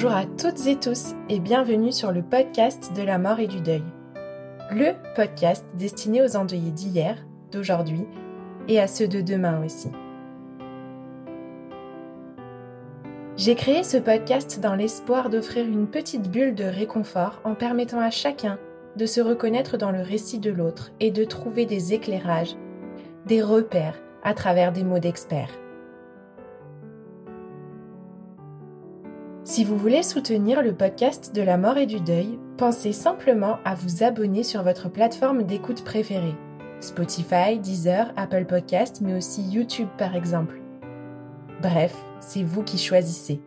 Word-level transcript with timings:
Bonjour 0.00 0.16
à 0.16 0.26
toutes 0.26 0.64
et 0.68 0.76
tous 0.76 1.16
et 1.28 1.40
bienvenue 1.40 1.90
sur 1.90 2.12
le 2.12 2.22
podcast 2.22 2.92
de 2.94 3.02
la 3.02 3.18
mort 3.18 3.40
et 3.40 3.48
du 3.48 3.60
deuil. 3.60 3.82
Le 4.70 4.92
podcast 5.16 5.66
destiné 5.74 6.22
aux 6.22 6.36
endeuillés 6.36 6.70
d'hier, 6.70 7.16
d'aujourd'hui 7.50 8.06
et 8.68 8.78
à 8.78 8.86
ceux 8.86 9.08
de 9.08 9.20
demain 9.20 9.60
aussi. 9.64 9.88
J'ai 13.36 13.56
créé 13.56 13.82
ce 13.82 13.96
podcast 13.96 14.60
dans 14.60 14.76
l'espoir 14.76 15.30
d'offrir 15.30 15.66
une 15.66 15.88
petite 15.88 16.30
bulle 16.30 16.54
de 16.54 16.62
réconfort 16.62 17.40
en 17.42 17.56
permettant 17.56 17.98
à 17.98 18.10
chacun 18.10 18.56
de 18.94 19.04
se 19.04 19.20
reconnaître 19.20 19.78
dans 19.78 19.90
le 19.90 20.02
récit 20.02 20.38
de 20.38 20.52
l'autre 20.52 20.92
et 21.00 21.10
de 21.10 21.24
trouver 21.24 21.66
des 21.66 21.92
éclairages, 21.92 22.54
des 23.26 23.42
repères 23.42 24.00
à 24.22 24.32
travers 24.32 24.70
des 24.70 24.84
mots 24.84 25.00
d'experts. 25.00 25.58
Si 29.58 29.64
vous 29.64 29.76
voulez 29.76 30.04
soutenir 30.04 30.62
le 30.62 30.72
podcast 30.72 31.34
de 31.34 31.42
la 31.42 31.56
mort 31.56 31.78
et 31.78 31.86
du 31.86 31.98
deuil, 31.98 32.38
pensez 32.58 32.92
simplement 32.92 33.58
à 33.64 33.74
vous 33.74 34.04
abonner 34.04 34.44
sur 34.44 34.62
votre 34.62 34.88
plateforme 34.88 35.42
d'écoute 35.42 35.82
préférée. 35.82 36.36
Spotify, 36.78 37.58
Deezer, 37.58 38.12
Apple 38.16 38.44
Podcast, 38.44 39.00
mais 39.00 39.16
aussi 39.16 39.42
YouTube 39.42 39.88
par 39.98 40.14
exemple. 40.14 40.60
Bref, 41.60 41.96
c'est 42.20 42.44
vous 42.44 42.62
qui 42.62 42.78
choisissez. 42.78 43.42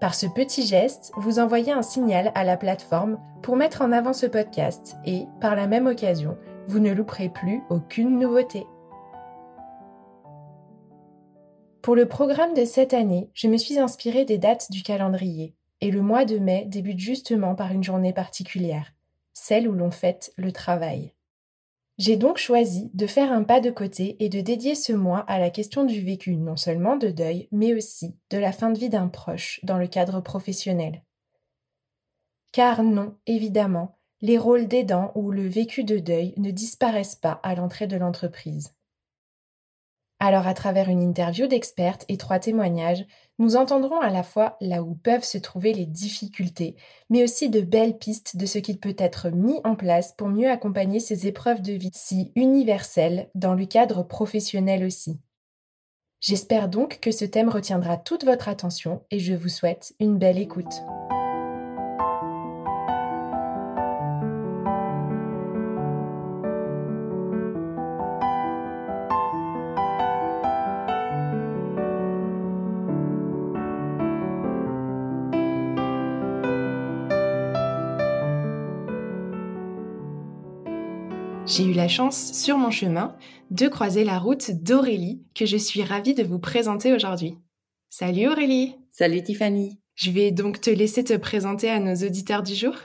Par 0.00 0.14
ce 0.14 0.26
petit 0.28 0.64
geste, 0.64 1.10
vous 1.16 1.40
envoyez 1.40 1.72
un 1.72 1.82
signal 1.82 2.30
à 2.36 2.44
la 2.44 2.56
plateforme 2.56 3.18
pour 3.42 3.56
mettre 3.56 3.82
en 3.82 3.90
avant 3.90 4.12
ce 4.12 4.26
podcast 4.26 4.94
et, 5.04 5.24
par 5.40 5.56
la 5.56 5.66
même 5.66 5.88
occasion, 5.88 6.38
vous 6.68 6.78
ne 6.78 6.92
louperez 6.92 7.30
plus 7.30 7.62
aucune 7.68 8.16
nouveauté. 8.16 8.64
Pour 11.88 11.96
le 11.96 12.06
programme 12.06 12.52
de 12.52 12.66
cette 12.66 12.92
année, 12.92 13.30
je 13.32 13.48
me 13.48 13.56
suis 13.56 13.78
inspirée 13.78 14.26
des 14.26 14.36
dates 14.36 14.70
du 14.70 14.82
calendrier, 14.82 15.54
et 15.80 15.90
le 15.90 16.02
mois 16.02 16.26
de 16.26 16.36
mai 16.36 16.66
débute 16.66 16.98
justement 16.98 17.54
par 17.54 17.72
une 17.72 17.82
journée 17.82 18.12
particulière, 18.12 18.92
celle 19.32 19.66
où 19.66 19.72
l'on 19.72 19.90
fête 19.90 20.34
le 20.36 20.52
travail. 20.52 21.14
J'ai 21.96 22.16
donc 22.16 22.36
choisi 22.36 22.90
de 22.92 23.06
faire 23.06 23.32
un 23.32 23.42
pas 23.42 23.60
de 23.60 23.70
côté 23.70 24.22
et 24.22 24.28
de 24.28 24.42
dédier 24.42 24.74
ce 24.74 24.92
mois 24.92 25.20
à 25.20 25.38
la 25.38 25.48
question 25.48 25.84
du 25.84 26.02
vécu 26.02 26.36
non 26.36 26.58
seulement 26.58 26.96
de 26.96 27.08
deuil, 27.08 27.48
mais 27.52 27.72
aussi 27.72 28.14
de 28.28 28.36
la 28.36 28.52
fin 28.52 28.68
de 28.68 28.78
vie 28.78 28.90
d'un 28.90 29.08
proche 29.08 29.58
dans 29.62 29.78
le 29.78 29.86
cadre 29.86 30.20
professionnel. 30.20 31.02
Car 32.52 32.82
non, 32.82 33.14
évidemment, 33.26 33.96
les 34.20 34.36
rôles 34.36 34.68
d'aidant 34.68 35.10
ou 35.14 35.30
le 35.30 35.48
vécu 35.48 35.84
de 35.84 35.98
deuil 35.98 36.34
ne 36.36 36.50
disparaissent 36.50 37.16
pas 37.16 37.40
à 37.42 37.54
l'entrée 37.54 37.86
de 37.86 37.96
l'entreprise. 37.96 38.74
Alors 40.20 40.48
à 40.48 40.54
travers 40.54 40.88
une 40.88 41.02
interview 41.02 41.46
d'expertes 41.46 42.04
et 42.08 42.16
trois 42.16 42.40
témoignages, 42.40 43.06
nous 43.38 43.54
entendrons 43.54 44.00
à 44.00 44.10
la 44.10 44.24
fois 44.24 44.56
là 44.60 44.82
où 44.82 44.94
peuvent 44.96 45.24
se 45.24 45.38
trouver 45.38 45.72
les 45.72 45.86
difficultés, 45.86 46.74
mais 47.08 47.22
aussi 47.22 47.50
de 47.50 47.60
belles 47.60 47.98
pistes 47.98 48.36
de 48.36 48.44
ce 48.44 48.58
qui 48.58 48.76
peut 48.76 48.96
être 48.98 49.30
mis 49.30 49.60
en 49.62 49.76
place 49.76 50.12
pour 50.12 50.28
mieux 50.28 50.50
accompagner 50.50 50.98
ces 50.98 51.28
épreuves 51.28 51.62
de 51.62 51.72
vie 51.72 51.92
si 51.94 52.32
universelles 52.34 53.30
dans 53.36 53.54
le 53.54 53.66
cadre 53.66 54.02
professionnel 54.02 54.84
aussi. 54.84 55.20
J'espère 56.20 56.68
donc 56.68 56.98
que 57.00 57.12
ce 57.12 57.24
thème 57.24 57.48
retiendra 57.48 57.96
toute 57.96 58.24
votre 58.24 58.48
attention 58.48 59.04
et 59.12 59.20
je 59.20 59.34
vous 59.34 59.48
souhaite 59.48 59.94
une 60.00 60.18
belle 60.18 60.38
écoute. 60.38 60.82
J'ai 81.58 81.64
eu 81.64 81.72
la 81.72 81.88
chance, 81.88 82.34
sur 82.34 82.56
mon 82.56 82.70
chemin, 82.70 83.16
de 83.50 83.66
croiser 83.66 84.04
la 84.04 84.20
route 84.20 84.52
d'Aurélie, 84.62 85.24
que 85.34 85.44
je 85.44 85.56
suis 85.56 85.82
ravie 85.82 86.14
de 86.14 86.22
vous 86.22 86.38
présenter 86.38 86.92
aujourd'hui. 86.92 87.34
Salut 87.90 88.28
Aurélie 88.28 88.76
Salut 88.92 89.24
Tiffany 89.24 89.80
Je 89.96 90.12
vais 90.12 90.30
donc 90.30 90.60
te 90.60 90.70
laisser 90.70 91.02
te 91.02 91.16
présenter 91.16 91.68
à 91.68 91.80
nos 91.80 91.96
auditeurs 91.96 92.44
du 92.44 92.54
jour. 92.54 92.76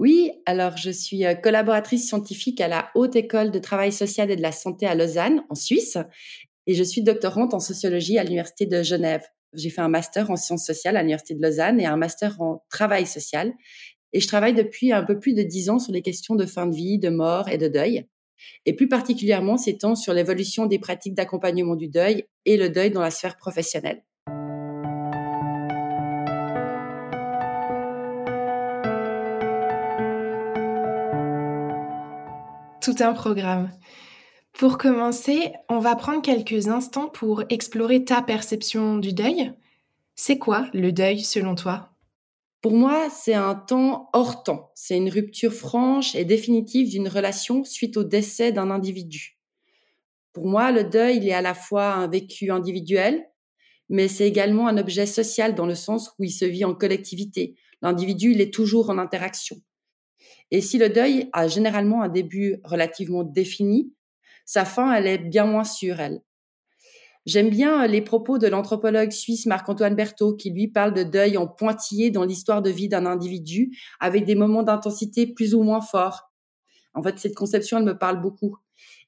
Oui, 0.00 0.32
alors 0.46 0.76
je 0.76 0.90
suis 0.90 1.24
euh, 1.24 1.36
collaboratrice 1.36 2.08
scientifique 2.08 2.60
à 2.60 2.66
la 2.66 2.90
Haute 2.96 3.14
École 3.14 3.52
de 3.52 3.60
Travail 3.60 3.92
Social 3.92 4.32
et 4.32 4.36
de 4.36 4.42
la 4.42 4.50
Santé 4.50 4.88
à 4.88 4.96
Lausanne, 4.96 5.44
en 5.48 5.54
Suisse, 5.54 5.96
et 6.66 6.74
je 6.74 6.82
suis 6.82 7.04
doctorante 7.04 7.54
en 7.54 7.60
sociologie 7.60 8.18
à 8.18 8.24
l'Université 8.24 8.66
de 8.66 8.82
Genève. 8.82 9.22
J'ai 9.52 9.70
fait 9.70 9.80
un 9.80 9.88
master 9.88 10.28
en 10.28 10.36
sciences 10.36 10.66
sociales 10.66 10.96
à 10.96 11.02
l'Université 11.02 11.36
de 11.36 11.42
Lausanne 11.42 11.80
et 11.80 11.86
un 11.86 11.96
master 11.96 12.40
en 12.40 12.64
travail 12.68 13.06
social. 13.06 13.54
Et 14.12 14.20
je 14.20 14.26
travaille 14.26 14.54
depuis 14.54 14.92
un 14.92 15.02
peu 15.02 15.18
plus 15.18 15.34
de 15.34 15.42
dix 15.42 15.68
ans 15.70 15.78
sur 15.78 15.92
les 15.92 16.02
questions 16.02 16.34
de 16.34 16.46
fin 16.46 16.66
de 16.66 16.74
vie, 16.74 16.98
de 16.98 17.10
mort 17.10 17.48
et 17.48 17.58
de 17.58 17.68
deuil. 17.68 18.06
Et 18.66 18.74
plus 18.74 18.88
particulièrement 18.88 19.56
s'étend 19.56 19.94
sur 19.94 20.14
l'évolution 20.14 20.66
des 20.66 20.78
pratiques 20.78 21.14
d'accompagnement 21.14 21.76
du 21.76 21.88
deuil 21.88 22.24
et 22.44 22.56
le 22.56 22.70
deuil 22.70 22.90
dans 22.90 23.02
la 23.02 23.10
sphère 23.10 23.36
professionnelle. 23.36 24.02
Tout 32.80 32.94
un 33.00 33.12
programme. 33.12 33.70
Pour 34.52 34.78
commencer, 34.78 35.52
on 35.68 35.78
va 35.78 35.94
prendre 35.94 36.22
quelques 36.22 36.68
instants 36.68 37.08
pour 37.08 37.42
explorer 37.50 38.04
ta 38.04 38.22
perception 38.22 38.96
du 38.96 39.12
deuil. 39.12 39.52
C'est 40.14 40.38
quoi 40.38 40.68
le 40.72 40.90
deuil 40.90 41.20
selon 41.20 41.54
toi? 41.54 41.92
Pour 42.60 42.72
moi, 42.72 43.08
c'est 43.10 43.34
un 43.34 43.54
temps 43.54 44.10
hors 44.12 44.42
temps. 44.42 44.72
C'est 44.74 44.96
une 44.96 45.08
rupture 45.08 45.52
franche 45.52 46.14
et 46.16 46.24
définitive 46.24 46.90
d'une 46.90 47.08
relation 47.08 47.64
suite 47.64 47.96
au 47.96 48.04
décès 48.04 48.50
d'un 48.50 48.70
individu. 48.70 49.38
Pour 50.32 50.46
moi, 50.46 50.72
le 50.72 50.84
deuil, 50.84 51.18
il 51.18 51.28
est 51.28 51.32
à 51.32 51.40
la 51.40 51.54
fois 51.54 51.92
un 51.92 52.08
vécu 52.08 52.50
individuel, 52.50 53.24
mais 53.88 54.08
c'est 54.08 54.26
également 54.26 54.66
un 54.66 54.76
objet 54.76 55.06
social 55.06 55.54
dans 55.54 55.66
le 55.66 55.74
sens 55.74 56.10
où 56.18 56.24
il 56.24 56.30
se 56.30 56.44
vit 56.44 56.64
en 56.64 56.74
collectivité. 56.74 57.54
L'individu, 57.80 58.32
il 58.32 58.40
est 58.40 58.52
toujours 58.52 58.90
en 58.90 58.98
interaction. 58.98 59.56
Et 60.50 60.60
si 60.60 60.78
le 60.78 60.88
deuil 60.88 61.28
a 61.32 61.46
généralement 61.46 62.02
un 62.02 62.08
début 62.08 62.56
relativement 62.64 63.22
défini, 63.22 63.92
sa 64.44 64.64
fin, 64.64 64.92
elle 64.92 65.06
est 65.06 65.18
bien 65.18 65.46
moins 65.46 65.64
sûre, 65.64 66.00
elle. 66.00 66.22
J'aime 67.28 67.50
bien 67.50 67.84
euh, 67.84 67.86
les 67.86 68.00
propos 68.00 68.38
de 68.38 68.46
l'anthropologue 68.46 69.10
suisse 69.10 69.44
Marc-Antoine 69.44 69.94
Berthaud 69.94 70.34
qui 70.34 70.48
lui 70.48 70.66
parle 70.66 70.94
de 70.94 71.02
deuil 71.02 71.36
en 71.36 71.46
pointillé 71.46 72.10
dans 72.10 72.24
l'histoire 72.24 72.62
de 72.62 72.70
vie 72.70 72.88
d'un 72.88 73.04
individu 73.04 73.76
avec 74.00 74.24
des 74.24 74.34
moments 74.34 74.62
d'intensité 74.62 75.26
plus 75.26 75.54
ou 75.54 75.62
moins 75.62 75.82
forts. 75.82 76.32
En 76.94 77.02
fait, 77.02 77.18
cette 77.18 77.34
conception, 77.34 77.76
elle 77.76 77.84
me 77.84 77.98
parle 77.98 78.22
beaucoup. 78.22 78.56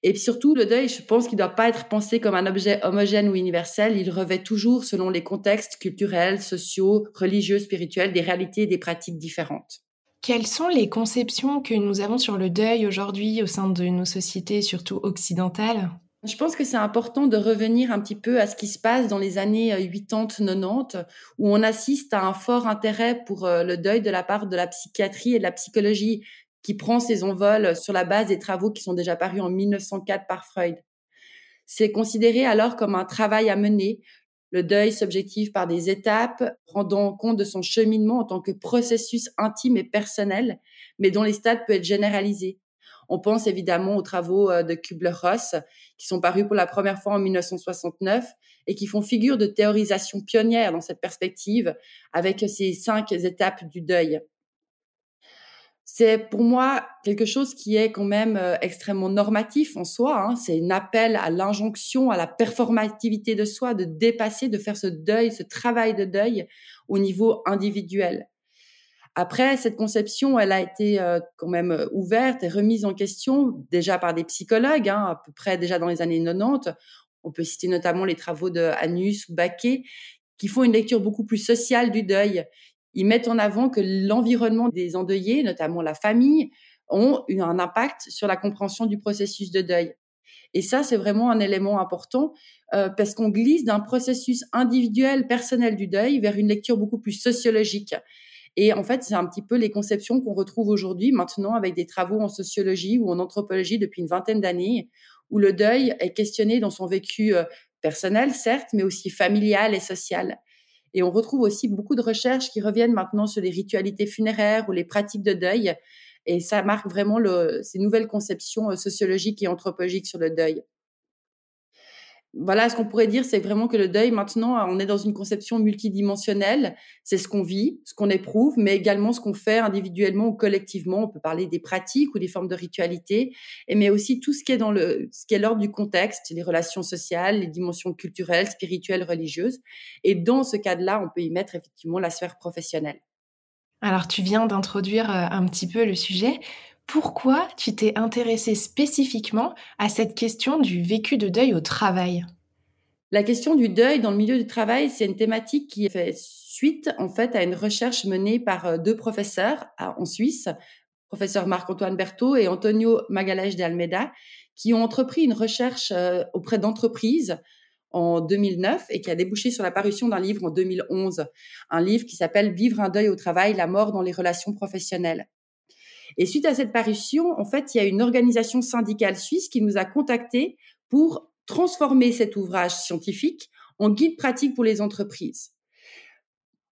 Et 0.02 0.14
surtout, 0.14 0.54
le 0.54 0.66
deuil, 0.66 0.86
je 0.90 1.00
pense 1.00 1.28
qu'il 1.28 1.36
ne 1.36 1.44
doit 1.44 1.54
pas 1.54 1.70
être 1.70 1.88
pensé 1.88 2.20
comme 2.20 2.34
un 2.34 2.44
objet 2.44 2.84
homogène 2.84 3.30
ou 3.30 3.36
universel. 3.36 3.96
Il 3.96 4.10
revêt 4.10 4.42
toujours 4.42 4.84
selon 4.84 5.08
les 5.08 5.24
contextes 5.24 5.78
culturels, 5.80 6.42
sociaux, 6.42 7.06
religieux, 7.14 7.58
spirituels, 7.58 8.12
des 8.12 8.20
réalités 8.20 8.64
et 8.64 8.66
des 8.66 8.76
pratiques 8.76 9.16
différentes. 9.16 9.80
Quelles 10.20 10.46
sont 10.46 10.68
les 10.68 10.90
conceptions 10.90 11.62
que 11.62 11.72
nous 11.72 12.02
avons 12.02 12.18
sur 12.18 12.36
le 12.36 12.50
deuil 12.50 12.86
aujourd'hui 12.86 13.42
au 13.42 13.46
sein 13.46 13.70
de 13.70 13.84
nos 13.84 14.04
sociétés, 14.04 14.60
surtout 14.60 15.00
occidentales? 15.02 15.90
Je 16.22 16.36
pense 16.36 16.54
que 16.54 16.64
c'est 16.64 16.76
important 16.76 17.26
de 17.26 17.38
revenir 17.38 17.90
un 17.90 17.98
petit 17.98 18.14
peu 18.14 18.40
à 18.40 18.46
ce 18.46 18.54
qui 18.54 18.66
se 18.66 18.78
passe 18.78 19.08
dans 19.08 19.18
les 19.18 19.38
années 19.38 19.74
80-90, 19.74 20.96
euh, 20.96 21.02
où 21.38 21.48
on 21.48 21.62
assiste 21.62 22.12
à 22.12 22.26
un 22.26 22.34
fort 22.34 22.66
intérêt 22.66 23.24
pour 23.24 23.46
euh, 23.46 23.64
le 23.64 23.78
deuil 23.78 24.02
de 24.02 24.10
la 24.10 24.22
part 24.22 24.46
de 24.46 24.54
la 24.54 24.66
psychiatrie 24.66 25.34
et 25.34 25.38
de 25.38 25.42
la 25.42 25.52
psychologie, 25.52 26.22
qui 26.62 26.74
prend 26.74 27.00
ses 27.00 27.24
envols 27.24 27.74
sur 27.74 27.94
la 27.94 28.04
base 28.04 28.26
des 28.26 28.38
travaux 28.38 28.70
qui 28.70 28.82
sont 28.82 28.92
déjà 28.92 29.16
parus 29.16 29.40
en 29.40 29.48
1904 29.48 30.26
par 30.26 30.44
Freud. 30.44 30.76
C'est 31.64 31.90
considéré 31.90 32.44
alors 32.44 32.76
comme 32.76 32.94
un 32.94 33.06
travail 33.06 33.48
à 33.48 33.56
mener. 33.56 34.00
Le 34.50 34.62
deuil 34.62 34.92
s'objective 34.92 35.52
par 35.52 35.66
des 35.66 35.88
étapes, 35.88 36.42
rendant 36.66 37.16
compte 37.16 37.38
de 37.38 37.44
son 37.44 37.62
cheminement 37.62 38.18
en 38.18 38.24
tant 38.24 38.42
que 38.42 38.50
processus 38.50 39.30
intime 39.38 39.78
et 39.78 39.84
personnel, 39.84 40.58
mais 40.98 41.10
dont 41.10 41.22
les 41.22 41.32
stades 41.32 41.64
peuvent 41.66 41.76
être 41.76 41.84
généralisés. 41.84 42.58
On 43.10 43.18
pense 43.18 43.48
évidemment 43.48 43.96
aux 43.96 44.02
travaux 44.02 44.50
euh, 44.50 44.62
de 44.62 44.74
Kubler-Ross, 44.74 45.56
qui 45.98 46.06
sont 46.06 46.20
parus 46.20 46.44
pour 46.44 46.54
la 46.54 46.66
première 46.66 47.02
fois 47.02 47.14
en 47.14 47.18
1969 47.18 48.24
et 48.68 48.74
qui 48.76 48.86
font 48.86 49.02
figure 49.02 49.36
de 49.36 49.46
théorisation 49.46 50.20
pionnière 50.22 50.72
dans 50.72 50.80
cette 50.80 51.00
perspective, 51.00 51.74
avec 52.12 52.44
ces 52.48 52.72
cinq 52.72 53.10
étapes 53.12 53.64
du 53.68 53.80
deuil. 53.80 54.20
C'est 55.84 56.18
pour 56.18 56.44
moi 56.44 56.86
quelque 57.02 57.24
chose 57.24 57.52
qui 57.52 57.74
est 57.74 57.90
quand 57.90 58.04
même 58.04 58.36
euh, 58.36 58.54
extrêmement 58.60 59.08
normatif 59.08 59.76
en 59.76 59.82
soi. 59.82 60.22
Hein. 60.22 60.36
C'est 60.36 60.62
un 60.62 60.70
appel 60.70 61.16
à 61.16 61.30
l'injonction, 61.30 62.12
à 62.12 62.16
la 62.16 62.28
performativité 62.28 63.34
de 63.34 63.44
soi, 63.44 63.74
de 63.74 63.84
dépasser, 63.84 64.48
de 64.48 64.56
faire 64.56 64.76
ce 64.76 64.86
deuil, 64.86 65.32
ce 65.32 65.42
travail 65.42 65.96
de 65.96 66.04
deuil 66.04 66.46
au 66.86 67.00
niveau 67.00 67.42
individuel. 67.44 68.28
Après, 69.16 69.56
cette 69.56 69.76
conception, 69.76 70.38
elle 70.38 70.52
a 70.52 70.60
été 70.60 71.00
euh, 71.00 71.20
quand 71.36 71.48
même 71.48 71.72
euh, 71.72 71.88
ouverte 71.92 72.42
et 72.44 72.48
remise 72.48 72.84
en 72.84 72.94
question 72.94 73.66
déjà 73.70 73.98
par 73.98 74.14
des 74.14 74.24
psychologues, 74.24 74.88
hein, 74.88 75.04
à 75.06 75.22
peu 75.24 75.32
près 75.32 75.58
déjà 75.58 75.78
dans 75.78 75.88
les 75.88 76.00
années 76.00 76.22
90. 76.22 76.72
On 77.22 77.32
peut 77.32 77.44
citer 77.44 77.68
notamment 77.68 78.04
les 78.04 78.14
travaux 78.14 78.50
de 78.50 78.60
Anus 78.60 79.28
ou 79.28 79.34
Baquet, 79.34 79.82
qui 80.38 80.48
font 80.48 80.62
une 80.62 80.72
lecture 80.72 81.00
beaucoup 81.00 81.24
plus 81.24 81.38
sociale 81.38 81.90
du 81.90 82.02
deuil. 82.02 82.44
Ils 82.94 83.04
mettent 83.04 83.28
en 83.28 83.38
avant 83.38 83.68
que 83.68 83.80
l'environnement 83.82 84.68
des 84.68 84.96
endeuillés, 84.96 85.42
notamment 85.42 85.82
la 85.82 85.94
famille, 85.94 86.50
ont 86.88 87.24
eu 87.28 87.40
un 87.40 87.58
impact 87.58 88.02
sur 88.08 88.26
la 88.26 88.36
compréhension 88.36 88.86
du 88.86 88.98
processus 88.98 89.50
de 89.50 89.60
deuil. 89.60 89.94
Et 90.54 90.62
ça, 90.62 90.82
c'est 90.82 90.96
vraiment 90.96 91.30
un 91.30 91.40
élément 91.40 91.80
important 91.80 92.32
euh, 92.74 92.88
parce 92.88 93.14
qu'on 93.14 93.28
glisse 93.28 93.64
d'un 93.64 93.80
processus 93.80 94.44
individuel, 94.52 95.26
personnel 95.26 95.76
du 95.76 95.86
deuil 95.86 96.20
vers 96.20 96.36
une 96.36 96.48
lecture 96.48 96.76
beaucoup 96.76 96.98
plus 96.98 97.12
sociologique. 97.12 97.94
Et 98.56 98.72
en 98.72 98.82
fait, 98.82 99.02
c'est 99.02 99.14
un 99.14 99.26
petit 99.26 99.42
peu 99.42 99.56
les 99.56 99.70
conceptions 99.70 100.20
qu'on 100.20 100.34
retrouve 100.34 100.68
aujourd'hui 100.68 101.12
maintenant 101.12 101.54
avec 101.54 101.74
des 101.74 101.86
travaux 101.86 102.20
en 102.20 102.28
sociologie 102.28 102.98
ou 102.98 103.10
en 103.10 103.18
anthropologie 103.18 103.78
depuis 103.78 104.02
une 104.02 104.08
vingtaine 104.08 104.40
d'années, 104.40 104.88
où 105.30 105.38
le 105.38 105.52
deuil 105.52 105.94
est 106.00 106.12
questionné 106.12 106.60
dans 106.60 106.70
son 106.70 106.86
vécu 106.86 107.34
euh, 107.34 107.44
personnel, 107.80 108.32
certes, 108.32 108.68
mais 108.72 108.82
aussi 108.82 109.10
familial 109.10 109.74
et 109.74 109.80
social. 109.80 110.38
Et 110.92 111.02
on 111.02 111.10
retrouve 111.10 111.42
aussi 111.42 111.68
beaucoup 111.68 111.94
de 111.94 112.02
recherches 112.02 112.50
qui 112.50 112.60
reviennent 112.60 112.92
maintenant 112.92 113.26
sur 113.26 113.40
les 113.40 113.50
ritualités 113.50 114.06
funéraires 114.06 114.68
ou 114.68 114.72
les 114.72 114.84
pratiques 114.84 115.22
de 115.22 115.32
deuil. 115.32 115.74
Et 116.26 116.40
ça 116.40 116.62
marque 116.62 116.90
vraiment 116.90 117.18
ces 117.62 117.78
nouvelles 117.78 118.08
conceptions 118.08 118.70
euh, 118.70 118.76
sociologiques 118.76 119.42
et 119.42 119.46
anthropologiques 119.46 120.06
sur 120.06 120.18
le 120.18 120.30
deuil 120.30 120.62
voilà, 122.32 122.68
ce 122.68 122.76
qu'on 122.76 122.84
pourrait 122.84 123.08
dire, 123.08 123.24
c'est 123.24 123.40
vraiment 123.40 123.66
que 123.66 123.76
le 123.76 123.88
deuil, 123.88 124.12
maintenant, 124.12 124.64
on 124.68 124.78
est 124.78 124.86
dans 124.86 124.96
une 124.96 125.12
conception 125.12 125.58
multidimensionnelle. 125.58 126.76
C'est 127.02 127.18
ce 127.18 127.26
qu'on 127.26 127.42
vit, 127.42 127.80
ce 127.84 127.92
qu'on 127.92 128.08
éprouve, 128.08 128.54
mais 128.56 128.76
également 128.76 129.12
ce 129.12 129.20
qu'on 129.20 129.34
fait 129.34 129.58
individuellement 129.58 130.28
ou 130.28 130.34
collectivement. 130.34 131.04
On 131.04 131.08
peut 131.08 131.20
parler 131.20 131.46
des 131.46 131.58
pratiques 131.58 132.14
ou 132.14 132.20
des 132.20 132.28
formes 132.28 132.46
de 132.46 132.54
ritualité, 132.54 133.34
mais 133.68 133.90
aussi 133.90 134.20
tout 134.20 134.32
ce 134.32 134.44
qui 134.44 134.52
est 134.52 134.58
dans 134.58 134.70
le, 134.70 135.08
ce 135.10 135.26
qui 135.26 135.34
est 135.34 135.40
l'ordre 135.40 135.60
du 135.60 135.72
contexte, 135.72 136.30
les 136.30 136.42
relations 136.42 136.84
sociales, 136.84 137.40
les 137.40 137.48
dimensions 137.48 137.92
culturelles, 137.94 138.48
spirituelles, 138.48 139.02
religieuses. 139.02 139.58
Et 140.04 140.14
dans 140.14 140.44
ce 140.44 140.56
cadre-là, 140.56 141.02
on 141.04 141.08
peut 141.12 141.22
y 141.22 141.30
mettre 141.30 141.56
effectivement 141.56 141.98
la 141.98 142.10
sphère 142.10 142.38
professionnelle. 142.38 143.00
Alors, 143.82 144.06
tu 144.06 144.22
viens 144.22 144.46
d'introduire 144.46 145.10
euh, 145.10 145.26
un 145.30 145.46
petit 145.46 145.66
peu 145.66 145.84
le 145.84 145.94
sujet 145.94 146.38
pourquoi 146.92 147.48
tu 147.56 147.74
t'es 147.76 147.96
intéressée 147.96 148.56
spécifiquement 148.56 149.54
à 149.78 149.88
cette 149.88 150.16
question 150.16 150.58
du 150.58 150.82
vécu 150.82 151.18
de 151.18 151.28
deuil 151.28 151.54
au 151.54 151.60
travail? 151.60 152.26
La 153.12 153.22
question 153.22 153.54
du 153.54 153.68
deuil 153.68 154.00
dans 154.00 154.10
le 154.10 154.16
milieu 154.16 154.36
du 154.36 154.46
travail, 154.46 154.90
c'est 154.90 155.06
une 155.06 155.14
thématique 155.14 155.70
qui 155.70 155.88
fait 155.88 156.12
suite 156.16 156.90
en 156.98 157.08
fait 157.08 157.36
à 157.36 157.44
une 157.44 157.54
recherche 157.54 158.04
menée 158.06 158.40
par 158.40 158.66
euh, 158.66 158.76
deux 158.76 158.96
professeurs 158.96 159.66
en 159.78 160.04
Suisse, 160.04 160.48
professeur 161.08 161.46
Marc-Antoine 161.46 161.96
Berthaud 161.96 162.34
et 162.34 162.48
Antonio 162.48 163.02
Magalhães 163.08 163.54
de 163.56 163.62
Almeida, 163.62 164.10
qui 164.56 164.74
ont 164.74 164.82
entrepris 164.82 165.22
une 165.22 165.32
recherche 165.32 165.92
euh, 165.94 166.24
auprès 166.34 166.58
d'entreprises 166.58 167.38
en 167.92 168.20
2009 168.20 168.86
et 168.90 169.00
qui 169.00 169.10
a 169.10 169.14
débouché 169.14 169.52
sur 169.52 169.62
la 169.62 169.70
parution 169.70 170.08
d'un 170.08 170.20
livre 170.20 170.44
en 170.44 170.50
2011, 170.50 171.24
un 171.70 171.80
livre 171.80 172.04
qui 172.04 172.16
s'appelle 172.16 172.52
Vivre 172.52 172.80
un 172.80 172.88
deuil 172.88 173.08
au 173.08 173.16
travail, 173.16 173.54
la 173.54 173.68
mort 173.68 173.92
dans 173.92 174.02
les 174.02 174.12
relations 174.12 174.54
professionnelles. 174.54 175.28
Et 176.16 176.26
suite 176.26 176.46
à 176.46 176.54
cette 176.54 176.72
parution, 176.72 177.38
en 177.38 177.44
fait, 177.44 177.74
il 177.74 177.78
y 177.78 177.80
a 177.80 177.84
une 177.84 178.02
organisation 178.02 178.62
syndicale 178.62 179.16
suisse 179.16 179.48
qui 179.48 179.62
nous 179.62 179.76
a 179.76 179.84
contactés 179.84 180.56
pour 180.88 181.30
transformer 181.46 182.12
cet 182.12 182.36
ouvrage 182.36 182.74
scientifique 182.74 183.50
en 183.78 183.90
guide 183.90 184.16
pratique 184.16 184.54
pour 184.54 184.64
les 184.64 184.80
entreprises. 184.80 185.52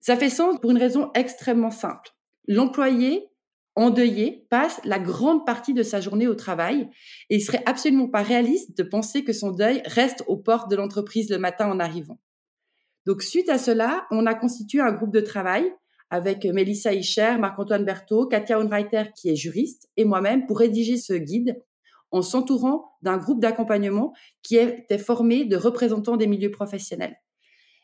Ça 0.00 0.17
fait 0.17 0.31
sens 0.31 0.59
pour 0.61 0.71
une 0.71 0.79
raison 0.79 1.11
extrêmement 1.15 1.71
simple. 1.71 2.11
L'employé 2.47 3.29
endeuillé 3.75 4.47
passe 4.50 4.81
la 4.85 4.99
grande 4.99 5.44
partie 5.44 5.75
de 5.75 5.82
sa 5.82 6.00
journée 6.00 6.27
au 6.27 6.35
travail 6.35 6.89
et 7.29 7.37
il 7.37 7.41
serait 7.43 7.62
absolument 7.67 8.09
pas 8.09 8.23
réaliste 8.23 8.77
de 8.77 8.82
penser 8.82 9.23
que 9.23 9.32
son 9.32 9.50
deuil 9.50 9.82
reste 9.85 10.25
aux 10.27 10.37
portes 10.37 10.71
de 10.71 10.77
l'entreprise 10.77 11.31
le 11.31 11.39
matin 11.39 11.69
en 11.69 11.79
arrivant. 11.79 12.19
Donc, 13.05 13.23
suite 13.23 13.49
à 13.49 13.59
cela, 13.59 14.06
on 14.11 14.27
a 14.27 14.35
constitué 14.35 14.81
un 14.81 14.93
groupe 14.93 15.12
de 15.12 15.21
travail 15.21 15.73
avec 16.11 16.44
Mélissa 16.44 16.93
Hicher, 16.93 17.37
Marc-Antoine 17.38 17.85
Berthaud, 17.85 18.26
Katia 18.26 18.58
Unreiter 18.58 19.05
qui 19.14 19.29
est 19.31 19.37
juriste 19.37 19.88
et 19.97 20.05
moi-même 20.05 20.47
pour 20.47 20.58
rédiger 20.58 20.97
ce 20.97 21.14
guide 21.14 21.61
en 22.11 22.23
s'entourant 22.23 22.93
d'un 23.03 23.17
groupe 23.17 23.41
d'accompagnement 23.41 24.12
qui 24.43 24.56
était 24.56 24.99
formé 24.99 25.44
de 25.44 25.56
représentants 25.56 26.17
des 26.17 26.26
milieux 26.26 26.50
professionnels. 26.50 27.17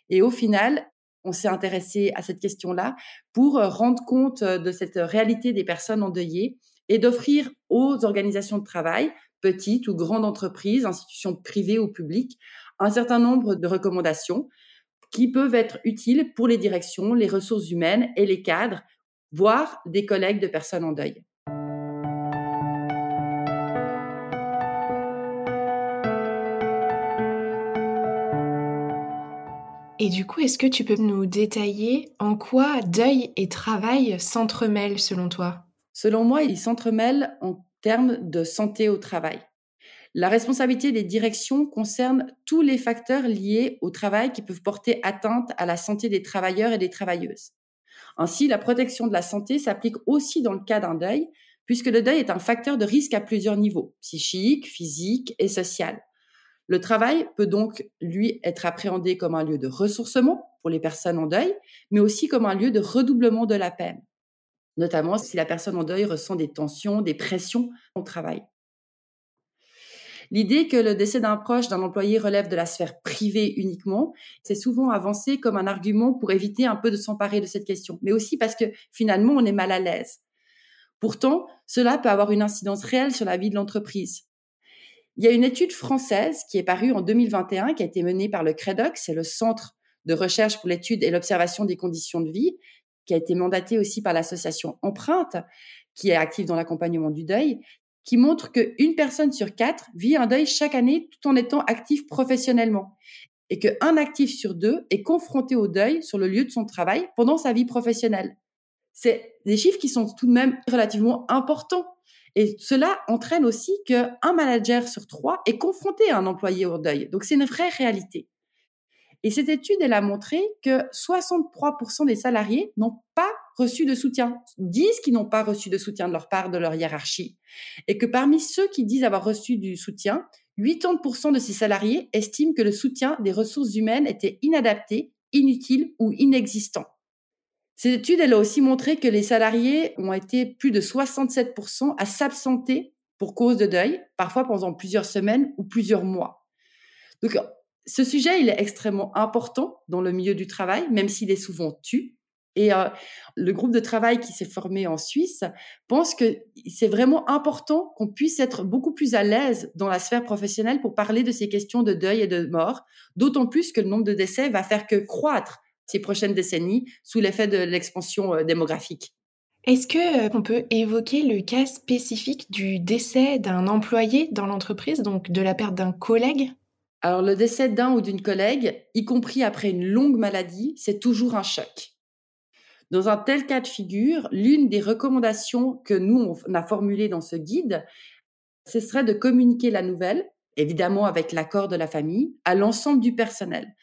Et 0.09 0.23
au 0.23 0.31
final, 0.31 0.87
on 1.25 1.33
s'est 1.33 1.49
intéressé 1.49 2.13
à 2.15 2.23
cette 2.23 2.41
question-là 2.41 2.97
pour 3.33 3.55
rendre 3.55 4.05
compte 4.05 4.43
de 4.43 4.73
cette 4.73 4.97
réalité 4.97 5.53
des 5.53 5.65
personnes 5.65 6.03
endeuillées 6.03 6.59
et 6.89 6.99
d'offrir 6.99 7.51
aux 7.69 8.05
organisations 8.05 8.59
de 8.59 8.65
travail, 8.65 9.13
petites 9.41 9.89
ou 9.89 9.95
grandes 9.95 10.25
entreprises, 10.25 10.85
institutions 10.85 11.35
privées 11.35 11.79
ou 11.79 11.89
publiques, 11.89 12.39
un 12.79 12.91
certain 12.91 13.19
nombre 13.19 13.55
de 13.55 13.67
recommandations 13.67 14.49
qui 15.13 15.31
peuvent 15.31 15.55
être 15.55 15.79
utiles 15.85 16.33
pour 16.35 16.49
les 16.49 16.59
directions, 16.59 17.15
les 17.15 17.29
ressources 17.29 17.71
humaines 17.71 18.09
et 18.17 18.27
les 18.27 18.43
cadres, 18.43 18.83
voire 19.31 19.81
des 19.87 20.07
collègues 20.07 20.41
de 20.41 20.49
personnes 20.49 20.85
en 20.85 20.93
deuil. 20.93 21.23
Et 30.05 30.09
du 30.09 30.27
coup, 30.27 30.41
est-ce 30.41 30.59
que 30.59 30.67
tu 30.67 30.85
peux 30.85 30.97
nous 30.97 31.27
détailler 31.27 32.09
en 32.19 32.37
quoi 32.37 32.81
deuil 32.81 33.31
et 33.37 33.49
travail 33.49 34.19
s'entremêlent 34.19 34.99
selon 34.99 35.29
toi? 35.29 35.67
Selon 35.93 36.25
moi, 36.25 36.43
ils 36.43 36.59
s'entremêlent 36.59 37.37
en 37.41 37.65
termes 37.83 38.19
de 38.21 38.43
santé 38.43 38.89
au 38.89 38.97
travail. 38.97 39.41
La 40.15 40.29
responsabilité 40.29 40.93
des 40.93 41.05
directions 41.05 41.65
concerne 41.65 42.27
tous 42.45 42.61
les 42.61 42.77
facteurs 42.77 43.23
liés 43.23 43.79
au 43.81 43.91
travail 43.91 44.31
qui 44.33 44.43
peuvent 44.43 44.61
porter 44.61 45.01
atteinte 45.03 45.53
à 45.57 45.65
la 45.65 45.79
santé 45.79 46.11
des 46.11 46.23
travailleurs 46.23 46.73
et 46.73 46.79
des 46.79 46.91
travailleuses. 46.91 47.53
Ainsi, 48.19 48.47
la 48.47 48.59
protection 48.59 49.07
de 49.07 49.13
la 49.13 49.23
santé 49.23 49.59
s'applique 49.59 49.97
aussi 50.07 50.43
dans 50.43 50.53
le 50.53 50.61
cas 50.61 50.81
d'un 50.81 50.95
deuil, 50.95 51.29
puisque 51.65 51.87
le 51.87 52.03
deuil 52.03 52.19
est 52.19 52.31
un 52.31 52.39
facteur 52.39 52.77
de 52.77 52.85
risque 52.85 53.15
à 53.15 53.23
plusieurs 53.23 53.57
niveaux, 53.57 53.95
psychique, 54.03 54.67
physique 54.67 55.35
et 55.39 55.49
social. 55.49 56.03
Le 56.67 56.79
travail 56.79 57.27
peut 57.37 57.47
donc, 57.47 57.87
lui, 58.03 58.39
être 58.45 58.67
appréhendé 58.67 59.17
comme 59.17 59.35
un 59.35 59.45
lieu 59.45 59.57
de 59.57 59.67
ressourcement 59.67 60.59
pour 60.61 60.69
les 60.69 60.81
personnes 60.81 61.19
en 61.19 61.27
deuil, 61.27 61.55
mais 61.91 62.01
aussi 62.01 62.29
comme 62.29 62.45
un 62.45 62.55
lieu 62.55 62.71
de 62.71 62.81
redoublement 62.81 63.47
de 63.47 63.55
la 63.55 63.71
peine, 63.71 64.03
notamment 64.77 65.17
si 65.17 65.39
la 65.39 65.47
personne 65.47 65.77
en 65.77 65.85
deuil 65.85 66.05
ressent 66.05 66.37
des 66.37 66.49
tensions, 66.49 67.01
des 67.01 67.15
pressions 67.15 67.71
au 67.95 68.03
travail. 68.03 68.43
L'idée 70.33 70.67
que 70.67 70.79
le 70.79 70.95
décès 70.95 71.21
d'un 71.21 71.37
proche 71.37 71.69
d'un 71.69 71.83
employé 71.83 72.19
relève 72.19 72.49
de 72.49 72.57
la 72.57 72.65
sphère 72.65 73.03
privée 73.03 73.53
uniquement, 73.61 74.15
c'est 74.43 74.55
souvent 74.55 74.89
avancé 74.89 75.39
comme 75.39 75.59
un 75.59 75.67
argument 75.67 76.15
pour 76.15 76.33
éviter 76.33 76.65
un 76.65 76.75
peu 76.75 76.91
de 76.91 76.97
s'emparer 76.97 77.43
de 77.43 77.47
cette 77.47 77.67
question, 77.67 77.99
mais 78.01 78.13
aussi 78.13 78.39
parce 78.39 78.57
que 78.57 78.65
finalement 78.93 79.35
on 79.35 79.45
est 79.45 79.53
mal 79.53 79.71
à 79.71 79.79
l'aise. 79.79 80.21
Pourtant, 81.01 81.47
cela 81.67 81.99
peut 81.99 82.09
avoir 82.09 82.33
une 82.33 82.41
incidence 82.41 82.83
réelle 82.83 83.15
sur 83.15 83.27
la 83.27 83.37
vie 83.37 83.51
de 83.51 83.57
l'entreprise. 83.57 84.23
Il 85.19 85.25
y 85.25 85.29
a 85.29 85.33
une 85.33 85.45
étude 85.45 85.73
française 85.73 86.45
qui 86.51 86.57
est 86.57 86.63
parue 86.63 86.93
en 86.93 87.03
2021, 87.03 87.75
qui 87.75 87.83
a 87.83 87.87
été 87.87 88.03
menée 88.03 88.31
par 88.31 88.43
le 88.43 88.55
CREDOC, 88.55 88.97
c'est 88.97 89.13
le 89.13 89.25
Centre 89.25 89.77
de 90.07 90.15
recherche 90.15 90.59
pour 90.59 90.69
l'étude 90.71 91.03
et 91.03 91.11
l'observation 91.11 91.67
des 91.67 91.77
conditions 91.77 92.23
de 92.23 92.31
vie, 92.31 92.57
qui 93.05 93.13
a 93.13 93.19
été 93.19 93.35
mandatée 93.35 93.79
aussi 93.79 94.01
par 94.01 94.15
l'association 94.15 94.79
Empreinte, 94.81 95.37
qui 95.95 96.09
est 96.09 96.17
active 96.17 96.47
dans 96.47 96.57
l'accompagnement 96.57 97.11
du 97.11 97.25
deuil, 97.25 97.61
qui 98.05 98.17
montrent 98.17 98.51
qu'une 98.51 98.95
personne 98.95 99.33
sur 99.33 99.55
quatre 99.55 99.87
vit 99.95 100.17
un 100.17 100.27
deuil 100.27 100.47
chaque 100.47 100.75
année 100.75 101.09
tout 101.11 101.29
en 101.29 101.37
étant 101.37 101.61
actif 101.61 102.07
professionnellement 102.07 102.97
et 103.51 103.59
qu'un 103.59 103.97
actif 103.97 104.35
sur 104.35 104.55
deux 104.55 104.87
est 104.91 105.03
confronté 105.03 105.57
au 105.57 105.69
deuil 105.69 106.03
sur 106.03 106.17
le 106.17 106.27
lieu 106.27 106.45
de 106.45 106.51
son 106.51 106.65
travail 106.65 107.09
pendant 107.17 107.37
sa 107.37 107.53
vie 107.53 107.67
professionnelle. 107.67 108.37
C'est 108.95 109.37
des 109.45 109.57
chiffres 109.57 109.79
qui 109.79 109.89
sont 109.89 110.07
tout 110.15 110.27
de 110.27 110.33
même 110.33 110.59
relativement 110.71 111.31
importants. 111.31 111.87
Et 112.35 112.57
cela 112.59 112.99
entraîne 113.09 113.45
aussi 113.45 113.73
qu'un 113.85 114.33
manager 114.35 114.89
sur 114.89 115.07
trois 115.07 115.43
est 115.45 115.59
confronté 115.59 116.11
à 116.11 116.19
un 116.19 116.27
employé 116.27 116.65
au 116.65 116.79
deuil. 116.79 117.11
Donc 117.11 117.25
c'est 117.25 117.35
une 117.35 117.45
vraie 117.45 117.69
réalité. 117.69 118.27
Et 119.23 119.31
cette 119.31 119.51
étude, 119.51 119.77
elle 119.81 119.93
a 119.93 120.01
montré 120.01 120.41
que 120.63 120.89
63% 120.91 122.07
des 122.07 122.17
salariés 122.17 122.73
n'ont 122.77 123.01
pas 123.15 123.31
reçu 123.57 123.87
de 123.87 123.95
soutien, 123.95 124.39
disent 124.59 125.01
qu'ils 125.01 125.15
n'ont 125.15 125.29
pas 125.29 125.43
reçu 125.43 125.71
de 125.71 125.79
soutien 125.79 126.09
de 126.09 126.13
leur 126.13 126.29
part 126.29 126.51
de 126.51 126.59
leur 126.59 126.75
hiérarchie. 126.75 127.37
Et 127.89 127.99
que 127.99 128.07
parmi 128.07 128.41
ceux 128.41 128.69
qui 128.69 128.85
disent 128.85 129.05
avoir 129.05 129.25
reçu 129.25 129.57
du 129.57 129.77
soutien, 129.77 130.27
80% 130.59 131.33
de 131.33 131.39
ces 131.39 131.53
salariés 131.53 132.09
estiment 132.13 132.53
que 132.55 132.63
le 132.63 132.73
soutien 132.73 133.17
des 133.23 133.33
ressources 133.33 133.75
humaines 133.75 134.07
était 134.07 134.39
inadapté, 134.43 135.13
inutile 135.33 135.95
ou 135.99 136.13
inexistant. 136.13 136.87
Cette 137.77 138.01
étude, 138.01 138.21
elle 138.21 138.35
a 138.35 138.39
aussi 138.39 138.61
montré 138.61 138.97
que 138.97 139.09
les 139.09 139.23
salariés 139.23 139.95
ont 139.99 140.13
été 140.13 140.47
plus 140.47 140.71
de 140.71 140.81
67% 140.81 141.95
à 141.99 142.07
s'absenter 142.07 142.95
pour 143.19 143.35
cause 143.35 143.57
de 143.57 143.67
deuil, 143.67 144.01
parfois 144.17 144.45
pendant 144.45 144.75
plusieurs 144.75 145.05
semaines 145.05 145.53
ou 145.57 145.65
plusieurs 145.65 146.05
mois. 146.05 146.47
Donc, 147.23 147.39
ce 147.87 148.05
sujet, 148.05 148.41
il 148.41 148.49
est 148.49 148.61
extrêmement 148.61 149.17
important 149.17 149.81
dans 149.89 150.01
le 150.01 150.13
milieu 150.13 150.35
du 150.35 150.47
travail, 150.47 150.89
même 150.91 151.09
s'il 151.09 151.31
est 151.31 151.37
souvent 151.37 151.79
tu. 151.83 152.17
Et 152.55 152.73
euh, 152.73 152.89
le 153.37 153.53
groupe 153.53 153.73
de 153.73 153.81
travail 153.81 154.21
qui 154.21 154.33
s'est 154.33 154.45
formé 154.45 154.87
en 154.87 154.97
Suisse 154.97 155.43
pense 155.89 156.15
que 156.15 156.37
c'est 156.67 156.89
vraiment 156.89 157.29
important 157.31 157.93
qu'on 157.97 158.09
puisse 158.09 158.41
être 158.41 158.65
beaucoup 158.65 158.93
plus 158.93 159.15
à 159.15 159.23
l'aise 159.23 159.71
dans 159.75 159.89
la 159.89 159.99
sphère 159.99 160.25
professionnelle 160.25 160.81
pour 160.81 160.95
parler 160.95 161.23
de 161.23 161.33
ces 161.33 161.49
questions 161.49 161.83
de 161.83 161.95
deuil 161.95 162.21
et 162.21 162.27
de 162.27 162.47
mort, 162.47 162.83
d'autant 163.17 163.47
plus 163.47 163.73
que 163.73 163.81
le 163.81 163.89
nombre 163.89 164.05
de 164.05 164.13
décès 164.13 164.51
va 164.51 164.63
faire 164.63 164.87
que 164.87 164.97
croître 164.97 165.61
ces 165.87 165.99
prochaines 165.99 166.35
décennies 166.35 166.87
sous 167.03 167.21
l'effet 167.21 167.49
de 167.49 167.59
l'expansion 167.59 168.35
euh, 168.35 168.45
démographique. 168.45 169.15
Est-ce 169.65 169.87
que 169.87 170.27
euh, 170.27 170.29
on 170.35 170.43
peut 170.43 170.65
évoquer 170.71 171.23
le 171.23 171.41
cas 171.41 171.67
spécifique 171.67 172.51
du 172.51 172.81
décès 172.81 173.39
d'un 173.39 173.67
employé 173.67 174.29
dans 174.33 174.47
l'entreprise, 174.47 175.01
donc 175.01 175.31
de 175.31 175.41
la 175.41 175.55
perte 175.55 175.75
d'un 175.75 175.93
collègue? 175.93 176.51
Alors 177.01 177.23
le 177.23 177.35
décès 177.35 177.69
d'un 177.69 177.93
ou 177.93 178.01
d'une 178.01 178.23
collègue, 178.23 178.85
y 178.95 179.05
compris 179.05 179.43
après 179.43 179.71
une 179.71 179.85
longue 179.85 180.17
maladie, 180.17 180.75
c'est 180.77 181.01
toujours 181.01 181.35
un 181.35 181.43
choc. 181.43 181.93
Dans 182.93 183.09
un 183.09 183.17
tel 183.17 183.47
cas 183.47 183.61
de 183.61 183.67
figure, 183.67 184.29
l'une 184.31 184.69
des 184.69 184.81
recommandations 184.81 185.79
que 185.85 185.95
nous 185.95 186.37
on 186.47 186.55
a 186.55 186.63
formulées 186.63 187.09
dans 187.09 187.21
ce 187.21 187.35
guide, 187.35 187.85
ce 188.67 188.79
serait 188.79 189.03
de 189.03 189.13
communiquer 189.13 189.71
la 189.73 189.83
nouvelle, 189.83 190.31
évidemment 190.57 191.07
avec 191.07 191.33
l'accord 191.33 191.67
de 191.67 191.75
la 191.75 191.89
famille, 191.89 192.37
à 192.45 192.55
l'ensemble 192.55 193.01
du 193.01 193.17
personnel 193.17 193.75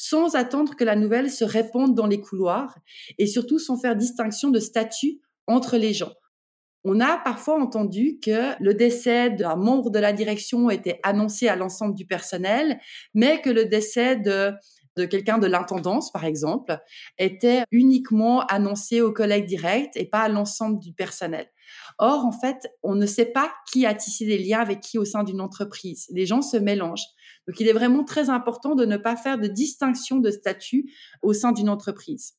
sans 0.00 0.36
attendre 0.36 0.76
que 0.76 0.84
la 0.84 0.94
nouvelle 0.94 1.28
se 1.28 1.44
répande 1.44 1.96
dans 1.96 2.06
les 2.06 2.20
couloirs 2.20 2.78
et 3.18 3.26
surtout 3.26 3.58
sans 3.58 3.76
faire 3.76 3.96
distinction 3.96 4.50
de 4.50 4.60
statut 4.60 5.20
entre 5.48 5.76
les 5.76 5.92
gens. 5.92 6.12
On 6.84 7.00
a 7.00 7.18
parfois 7.18 7.60
entendu 7.60 8.20
que 8.24 8.54
le 8.62 8.74
décès 8.74 9.30
d'un 9.30 9.56
membre 9.56 9.90
de 9.90 9.98
la 9.98 10.12
direction 10.12 10.70
était 10.70 11.00
annoncé 11.02 11.48
à 11.48 11.56
l'ensemble 11.56 11.96
du 11.96 12.06
personnel, 12.06 12.78
mais 13.12 13.40
que 13.40 13.50
le 13.50 13.64
décès 13.64 14.14
de, 14.14 14.52
de 14.98 15.04
quelqu'un 15.04 15.38
de 15.38 15.46
l'intendance, 15.46 16.12
par 16.12 16.24
exemple, 16.24 16.78
était 17.18 17.62
uniquement 17.70 18.40
annoncé 18.46 19.00
aux 19.00 19.12
collègues 19.12 19.46
directs 19.46 19.96
et 19.96 20.04
pas 20.04 20.22
à 20.22 20.28
l'ensemble 20.28 20.80
du 20.80 20.92
personnel. 20.92 21.46
Or, 21.98 22.26
en 22.26 22.32
fait, 22.32 22.68
on 22.82 22.94
ne 22.94 23.06
sait 23.06 23.26
pas 23.26 23.52
qui 23.70 23.86
a 23.86 23.94
tissé 23.94 24.26
des 24.26 24.38
liens 24.38 24.60
avec 24.60 24.80
qui 24.80 24.98
au 24.98 25.04
sein 25.04 25.22
d'une 25.22 25.40
entreprise. 25.40 26.06
Les 26.10 26.26
gens 26.26 26.42
se 26.42 26.56
mélangent. 26.56 27.06
Donc, 27.46 27.60
il 27.60 27.68
est 27.68 27.72
vraiment 27.72 28.04
très 28.04 28.28
important 28.28 28.74
de 28.74 28.84
ne 28.84 28.96
pas 28.96 29.16
faire 29.16 29.38
de 29.38 29.46
distinction 29.46 30.18
de 30.18 30.30
statut 30.30 30.92
au 31.22 31.32
sein 31.32 31.52
d'une 31.52 31.68
entreprise. 31.68 32.34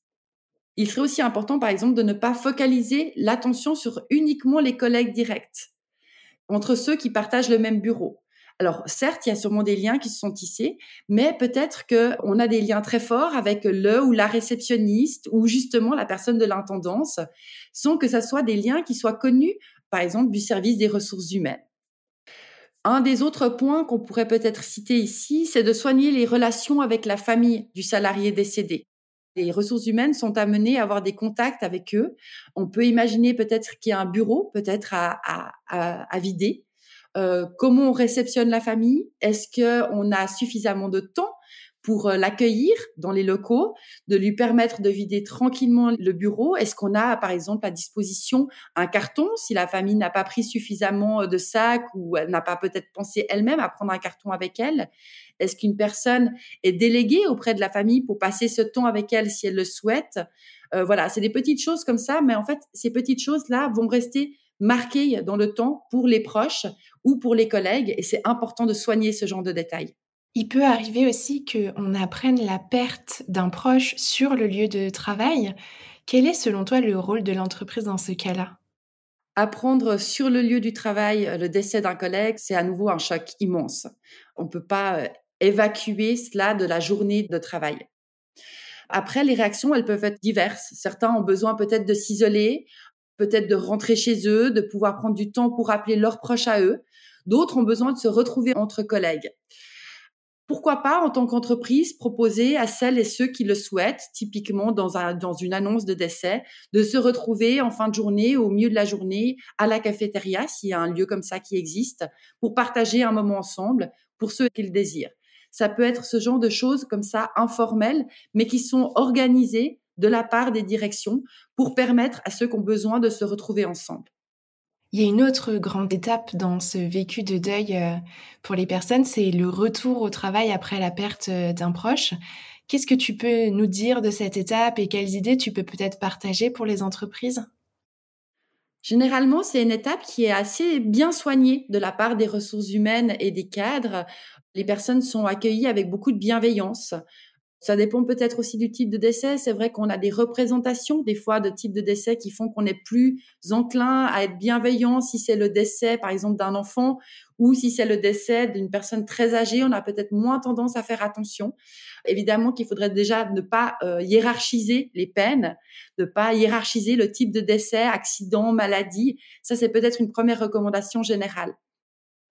Il 0.75 0.89
serait 0.89 1.01
aussi 1.01 1.22
important, 1.22 1.60
par 1.60 1.70
exemple, 1.70 1.96
de 1.96 2.04
ne 2.04 2.13
pas 2.13 2.34
focaliser 2.34 3.13
l'attention 3.16 3.75
sur 3.75 4.01
uniquement 4.10 4.60
les 4.60 4.78
collègues 4.78 5.13
directs, 5.13 5.74
entre 6.48 6.75
ceux 6.75 6.96
qui 6.96 7.10
partagent 7.10 7.50
le 7.50 7.60
même 7.60 7.82
bureau. 7.82 8.22
Alors, 8.60 8.84
certes, 8.88 9.25
il 9.25 9.30
y 9.30 9.32
a 9.32 9.36
sûrement 9.36 9.63
des 9.63 9.78
liens 9.78 9.98
qui 9.98 10.10
se 10.10 10.20
sont 10.20 10.34
tissés, 10.34 10.78
mais 11.08 11.34
peut-être 11.39 11.86
qu'on 11.88 12.39
a 12.39 12.48
des 12.48 12.60
liens 12.60 12.82
très 12.82 13.00
forts 13.00 13.34
avec 13.34 13.63
le 13.63 14.04
ou 14.04 14.12
la 14.12 14.28
réceptionniste 14.28 15.30
ou 15.32 15.48
justement 15.48 15.96
la 15.96 16.06
personne 16.06 16.38
de 16.38 16.46
l'intendance, 16.46 17.22
sans 17.72 17.98
que 17.98 18.10
ce 18.10 18.20
soit 18.20 18.44
des 18.44 18.58
liens 18.58 18.82
qui 18.84 18.96
soient 18.96 19.13
connus, 19.13 19.56
par 19.89 20.01
exemple, 20.01 20.32
du 20.32 20.42
service 20.42 20.78
des 20.78 20.88
ressources 20.88 21.32
humaines. 21.32 21.62
Un 22.84 23.01
des 23.01 23.22
autres 23.22 23.50
points 23.50 23.86
qu'on 23.86 24.00
pourrait 24.00 24.28
peut-être 24.28 24.63
citer 24.63 24.98
ici, 24.98 25.46
c'est 25.46 25.63
de 25.63 25.74
soigner 25.74 26.12
les 26.12 26.25
relations 26.25 26.82
avec 26.82 27.06
la 27.06 27.18
famille 27.18 27.70
du 27.75 27.84
salarié 27.84 28.32
décédé. 28.32 28.88
Les 29.36 29.51
ressources 29.51 29.86
humaines 29.86 30.13
sont 30.13 30.38
amenées 30.38 30.80
à 30.80 30.84
avoir 30.84 31.01
des 31.01 31.13
contacts 31.13 31.63
avec 31.63 31.94
eux. 31.96 32.16
On 32.56 32.68
peut 32.68 32.86
imaginer 32.86 33.34
peut-être 33.34 33.80
qu'il 33.80 33.92
y 33.92 33.94
a 33.94 34.00
un 34.00 34.06
bureau, 34.06 34.50
peut-être 34.54 34.94
à, 34.94 35.22
à, 35.68 36.20
vider. 36.20 36.66
Euh, 37.18 37.46
comment 37.58 37.89
on 37.89 37.92
réceptionne 37.92 38.50
la 38.50 38.62
famille? 38.62 39.10
Est-ce 39.22 39.48
qu'on 39.54 40.12
a 40.12 40.28
suffisamment 40.28 40.89
de 40.89 41.00
temps 41.00 41.34
pour 41.82 42.10
euh, 42.10 42.18
l'accueillir 42.18 42.75
dans 42.98 43.12
les 43.12 43.24
locaux, 43.24 43.74
de 44.08 44.18
lui 44.18 44.36
permettre 44.36 44.82
de 44.82 44.89
vider 44.89 45.24
tranquillement 45.24 45.92
le 45.98 46.12
bureau? 46.12 46.56
Est-ce 46.56 46.75
qu'on 46.75 46.94
a, 46.94 47.18
par 47.18 47.32
exemple, 47.32 47.66
à 47.66 47.72
disposition 47.72 48.48
un 48.75 48.86
carton? 48.86 49.28
Si 49.38 49.54
la 49.54 49.66
famille 49.66 49.96
n'a 49.96 50.12
pas 50.12 50.24
pris 50.24 50.44
suffisamment 50.44 51.22
euh, 51.22 51.28
de 51.28 51.38
sacs 51.38 51.86
ou 51.96 52.16
elle 52.16 52.30
n'a 52.30 52.42
pas 52.42 52.58
peut-être 52.58 52.92
pensé 52.94 53.25
elle-même 53.30 53.60
à 53.60 53.70
prendre 53.70 53.92
un 53.92 53.98
carton 53.98 54.30
avec 54.30 54.60
elle 54.60 54.89
Est-ce 55.39 55.56
qu'une 55.56 55.78
personne 55.78 56.34
est 56.63 56.74
déléguée 56.74 57.25
auprès 57.28 57.56
de 57.56 57.60
la 57.60 57.70
famille 57.70 58.01
pour 58.01 58.20
passer 58.20 58.48
ce 58.48 58.62
temps 58.62 58.86
avec 58.86 59.12
elle 59.13 59.32
si 59.32 59.48
elle 59.48 59.56
le 59.56 59.66
souhaite? 59.66 60.20
Voilà, 60.72 61.10
c'est 61.10 61.20
des 61.20 61.32
petites 61.32 61.60
choses 61.60 61.84
comme 61.84 61.98
ça, 61.98 62.22
mais 62.22 62.36
en 62.36 62.46
fait, 62.46 62.60
ces 62.75 62.92
petites 62.92 63.24
choses-là 63.24 63.72
vont 63.75 63.88
rester 63.88 64.38
marquées 64.60 65.22
dans 65.22 65.36
le 65.36 65.54
temps 65.54 65.86
pour 65.92 66.08
les 66.08 66.22
proches 66.22 66.66
ou 67.04 67.18
pour 67.18 67.36
les 67.36 67.48
collègues, 67.48 67.94
et 67.98 68.04
c'est 68.04 68.22
important 68.25 68.66
de 68.66 68.74
soigner 68.74 69.12
ce 69.12 69.25
genre 69.25 69.44
de 69.44 69.51
détails. 69.51 69.96
Il 70.36 70.48
peut 70.48 70.63
arriver 70.63 71.08
aussi 71.08 71.44
qu'on 71.44 71.96
apprenne 71.96 72.39
la 72.46 72.60
perte 72.60 73.24
d'un 73.28 73.50
proche 73.50 73.96
sur 73.96 74.36
le 74.36 74.48
lieu 74.48 74.68
de 74.68 74.89
travail. 74.89 75.56
Quel 76.06 76.28
est 76.28 76.34
selon 76.34 76.66
toi 76.66 76.82
le 76.82 76.98
rôle 76.98 77.24
de 77.24 77.32
l'entreprise 77.32 77.86
dans 77.86 77.98
ce 77.98 78.12
cas-là? 78.12 78.60
Apprendre 79.36 79.98
sur 79.98 80.30
le 80.30 80.42
lieu 80.42 80.60
du 80.60 80.74
travail 80.74 81.25
euh, 81.25 81.38
le 81.38 81.50
décès 81.50 81.82
d'un 81.82 81.96
collègue, 81.96 82.36
c'est 82.38 82.56
à 82.56 82.63
nouveau 82.63 82.89
un 82.89 82.98
choc 82.98 83.32
immense. 83.39 83.88
On 84.36 84.44
ne 84.44 84.50
peut 84.50 84.66
pas 84.66 85.00
euh, 85.00 85.08
évacuer 85.39 86.16
cela 86.16 86.54
de 86.54 86.66
la 86.66 86.80
journée 86.80 87.24
de 87.24 87.38
travail. 87.38 87.88
Après, 88.89 89.24
les 89.24 89.36
réactions, 89.36 89.74
elles 89.74 89.86
peuvent 89.86 90.04
être 90.04 90.20
diverses. 90.22 90.74
Certains 90.74 91.13
ont 91.16 91.22
besoin 91.22 91.56
peut-être 91.56 91.86
de 91.86 91.94
s'isoler, 91.94 92.66
peut-être 93.20 93.48
de 93.48 93.54
rentrer 93.54 93.96
chez 93.96 94.28
eux, 94.28 94.50
de 94.50 94.62
pouvoir 94.62 94.98
prendre 94.98 95.14
du 95.14 95.32
temps 95.32 95.52
pour 95.52 95.70
appeler 95.70 95.96
leurs 95.96 96.20
proches 96.20 96.48
à 96.48 96.62
eux. 96.62 96.84
D'autres 97.28 97.58
ont 97.58 97.64
besoin 97.64 97.94
de 97.94 98.00
se 98.00 98.08
retrouver 98.08 98.56
entre 98.56 98.82
collègues 98.82 99.30
pourquoi 100.50 100.78
pas, 100.78 101.00
en 101.06 101.12
tant 101.12 101.28
qu'entreprise, 101.28 101.94
proposer 101.94 102.58
à 102.58 102.66
celles 102.66 102.98
et 102.98 103.04
ceux 103.04 103.28
qui 103.28 103.44
le 103.44 103.54
souhaitent, 103.54 104.02
typiquement 104.16 104.72
dans, 104.72 104.98
un, 104.98 105.14
dans 105.14 105.34
une 105.34 105.54
annonce 105.54 105.86
de 105.86 105.94
décès, 105.94 106.42
de 106.74 106.82
se 106.82 106.98
retrouver 106.98 107.62
en 107.62 107.70
fin 107.70 107.88
de 107.88 107.94
journée, 107.94 108.36
au 108.36 108.50
milieu 108.50 108.68
de 108.68 108.74
la 108.74 108.84
journée, 108.84 109.38
à 109.60 109.68
la 109.68 109.80
cafétéria, 109.80 110.48
s'il 110.48 110.70
y 110.70 110.74
a 110.74 110.80
un 110.80 110.92
lieu 110.92 111.06
comme 111.06 111.22
ça 111.22 111.40
qui 111.40 111.56
existe, 111.56 112.04
pour 112.40 112.56
partager 112.56 113.04
un 113.04 113.12
moment 113.12 113.38
ensemble, 113.38 113.92
pour 114.18 114.32
ceux 114.32 114.50
qui 114.50 114.64
le 114.64 114.72
désirent. 114.72 115.12
Ça 115.52 115.70
peut 115.70 115.84
être 115.84 116.04
ce 116.04 116.20
genre 116.20 116.40
de 116.40 116.50
choses 116.50 116.84
comme 116.86 117.04
ça, 117.04 117.30
informelles, 117.36 118.08
mais 118.34 118.48
qui 118.48 118.58
sont 118.58 118.92
organisées 118.96 119.80
de 120.00 120.08
la 120.08 120.24
part 120.24 120.51
des 120.51 120.63
directions 120.63 121.22
pour 121.56 121.75
permettre 121.75 122.22
à 122.25 122.32
ceux 122.32 122.48
qui 122.48 122.56
ont 122.56 122.62
besoin 122.62 123.00
de 123.00 123.10
se 123.10 123.24
retrouver 123.24 123.65
ensemble. 123.65 124.12
Il 124.91 125.01
y 125.01 125.06
a 125.06 125.08
une 125.08 125.22
autre 125.22 125.58
grande 125.58 125.94
étape 125.94 126.36
dans 126.36 126.60
ce 126.60 126.79
vécu 126.79 127.22
de 127.22 127.38
deuil 127.38 127.77
euh, 127.77 127.96
pour 128.41 128.56
les 128.56 128.65
personnes, 128.65 129.06
c'est 129.06 129.29
le 129.29 129.48
retour 129.48 130.01
au 130.01 130.10
travail 130.10 130.51
après 130.51 130.79
la 130.79 130.89
perte 130.89 131.29
euh, 131.29 131.53
d'un 131.53 131.72
proche. 131.72 132.15
Qu'est-ce 132.68 132.88
que 132.88 132.96
tu 132.96 133.15
peux 133.15 133.50
nous 133.50 133.68
dire 133.68 134.01
de 134.01 134.10
cette 134.10 134.38
étape 134.38 134.79
et 134.79 134.88
quelles 134.88 135.15
idées 135.15 135.38
tu 135.38 135.51
peux 135.51 135.63
peut-être 135.63 136.00
partager 136.00 136.50
pour 136.50 136.65
les 136.65 136.82
entreprises? 136.82 137.46
Généralement, 138.82 139.44
c'est 139.44 139.62
une 139.62 139.72
étape 139.72 140.01
qui 140.03 140.25
est 140.25 140.32
assez 140.32 140.79
bien 140.79 141.12
soignée 141.12 141.65
de 141.70 141.77
la 141.77 141.91
part 141.91 142.15
des 142.15 142.27
ressources 142.27 142.72
humaines 142.72 143.15
et 143.20 143.32
des 143.32 143.48
cadres. 143.48 144.06
Les 144.56 144.63
personnes 144.63 145.01
sont 145.01 145.25
accueillies 145.25 145.68
avec 145.68 145.89
beaucoup 145.89 146.12
de 146.12 146.18
bienveillance. 146.18 146.94
Ça 147.60 147.75
dépend 147.75 148.04
peut-être 148.04 148.39
aussi 148.39 148.58
du 148.58 148.72
type 148.72 148.89
de 148.89 148.98
décès. 148.98 149.38
C'est 149.38 149.51
vrai 149.51 149.72
qu'on 149.72 149.89
a 149.89 149.98
des 149.98 150.10
représentations 150.10 151.01
des 151.04 151.16
fois 151.16 151.42
de 151.42 151.50
types 151.50 151.74
de 151.74 151.82
décès 151.82 152.16
qui 152.16 152.32
font 152.32 152.50
qu'on 152.50 152.66
est 152.66 152.82
plus 152.86 153.22
enclin 153.51 154.06
à 154.06 154.24
être 154.24 154.38
bienveillant 154.38 155.01
si 155.01 155.20
c'est 155.20 155.36
le 155.36 155.50
décès, 155.50 155.98
par 155.98 156.10
exemple, 156.10 156.38
d'un 156.38 156.56
enfant 156.56 157.00
ou 157.38 157.54
si 157.54 157.70
c'est 157.70 157.86
le 157.86 157.98
décès 157.98 158.48
d'une 158.48 158.70
personne 158.70 159.06
très 159.06 159.36
âgée. 159.36 159.63
On 159.63 159.72
a 159.74 159.82
peut-être 159.82 160.12
moins 160.12 160.39
tendance 160.39 160.78
à 160.78 160.84
faire 160.84 161.04
attention. 161.04 161.54
Évidemment 162.06 162.54
qu'il 162.54 162.66
faudrait 162.66 162.89
déjà 162.89 163.30
ne 163.30 163.42
pas 163.42 163.75
euh, 163.84 164.01
hiérarchiser 164.01 164.89
les 164.94 165.08
peines, 165.08 165.58
ne 165.98 166.06
pas 166.06 166.34
hiérarchiser 166.34 166.96
le 166.96 167.12
type 167.12 167.34
de 167.34 167.42
décès, 167.42 167.84
accident, 167.84 168.54
maladie. 168.54 169.20
Ça, 169.44 169.58
c'est 169.58 169.70
peut-être 169.70 170.00
une 170.00 170.12
première 170.12 170.39
recommandation 170.39 171.04
générale. 171.04 171.56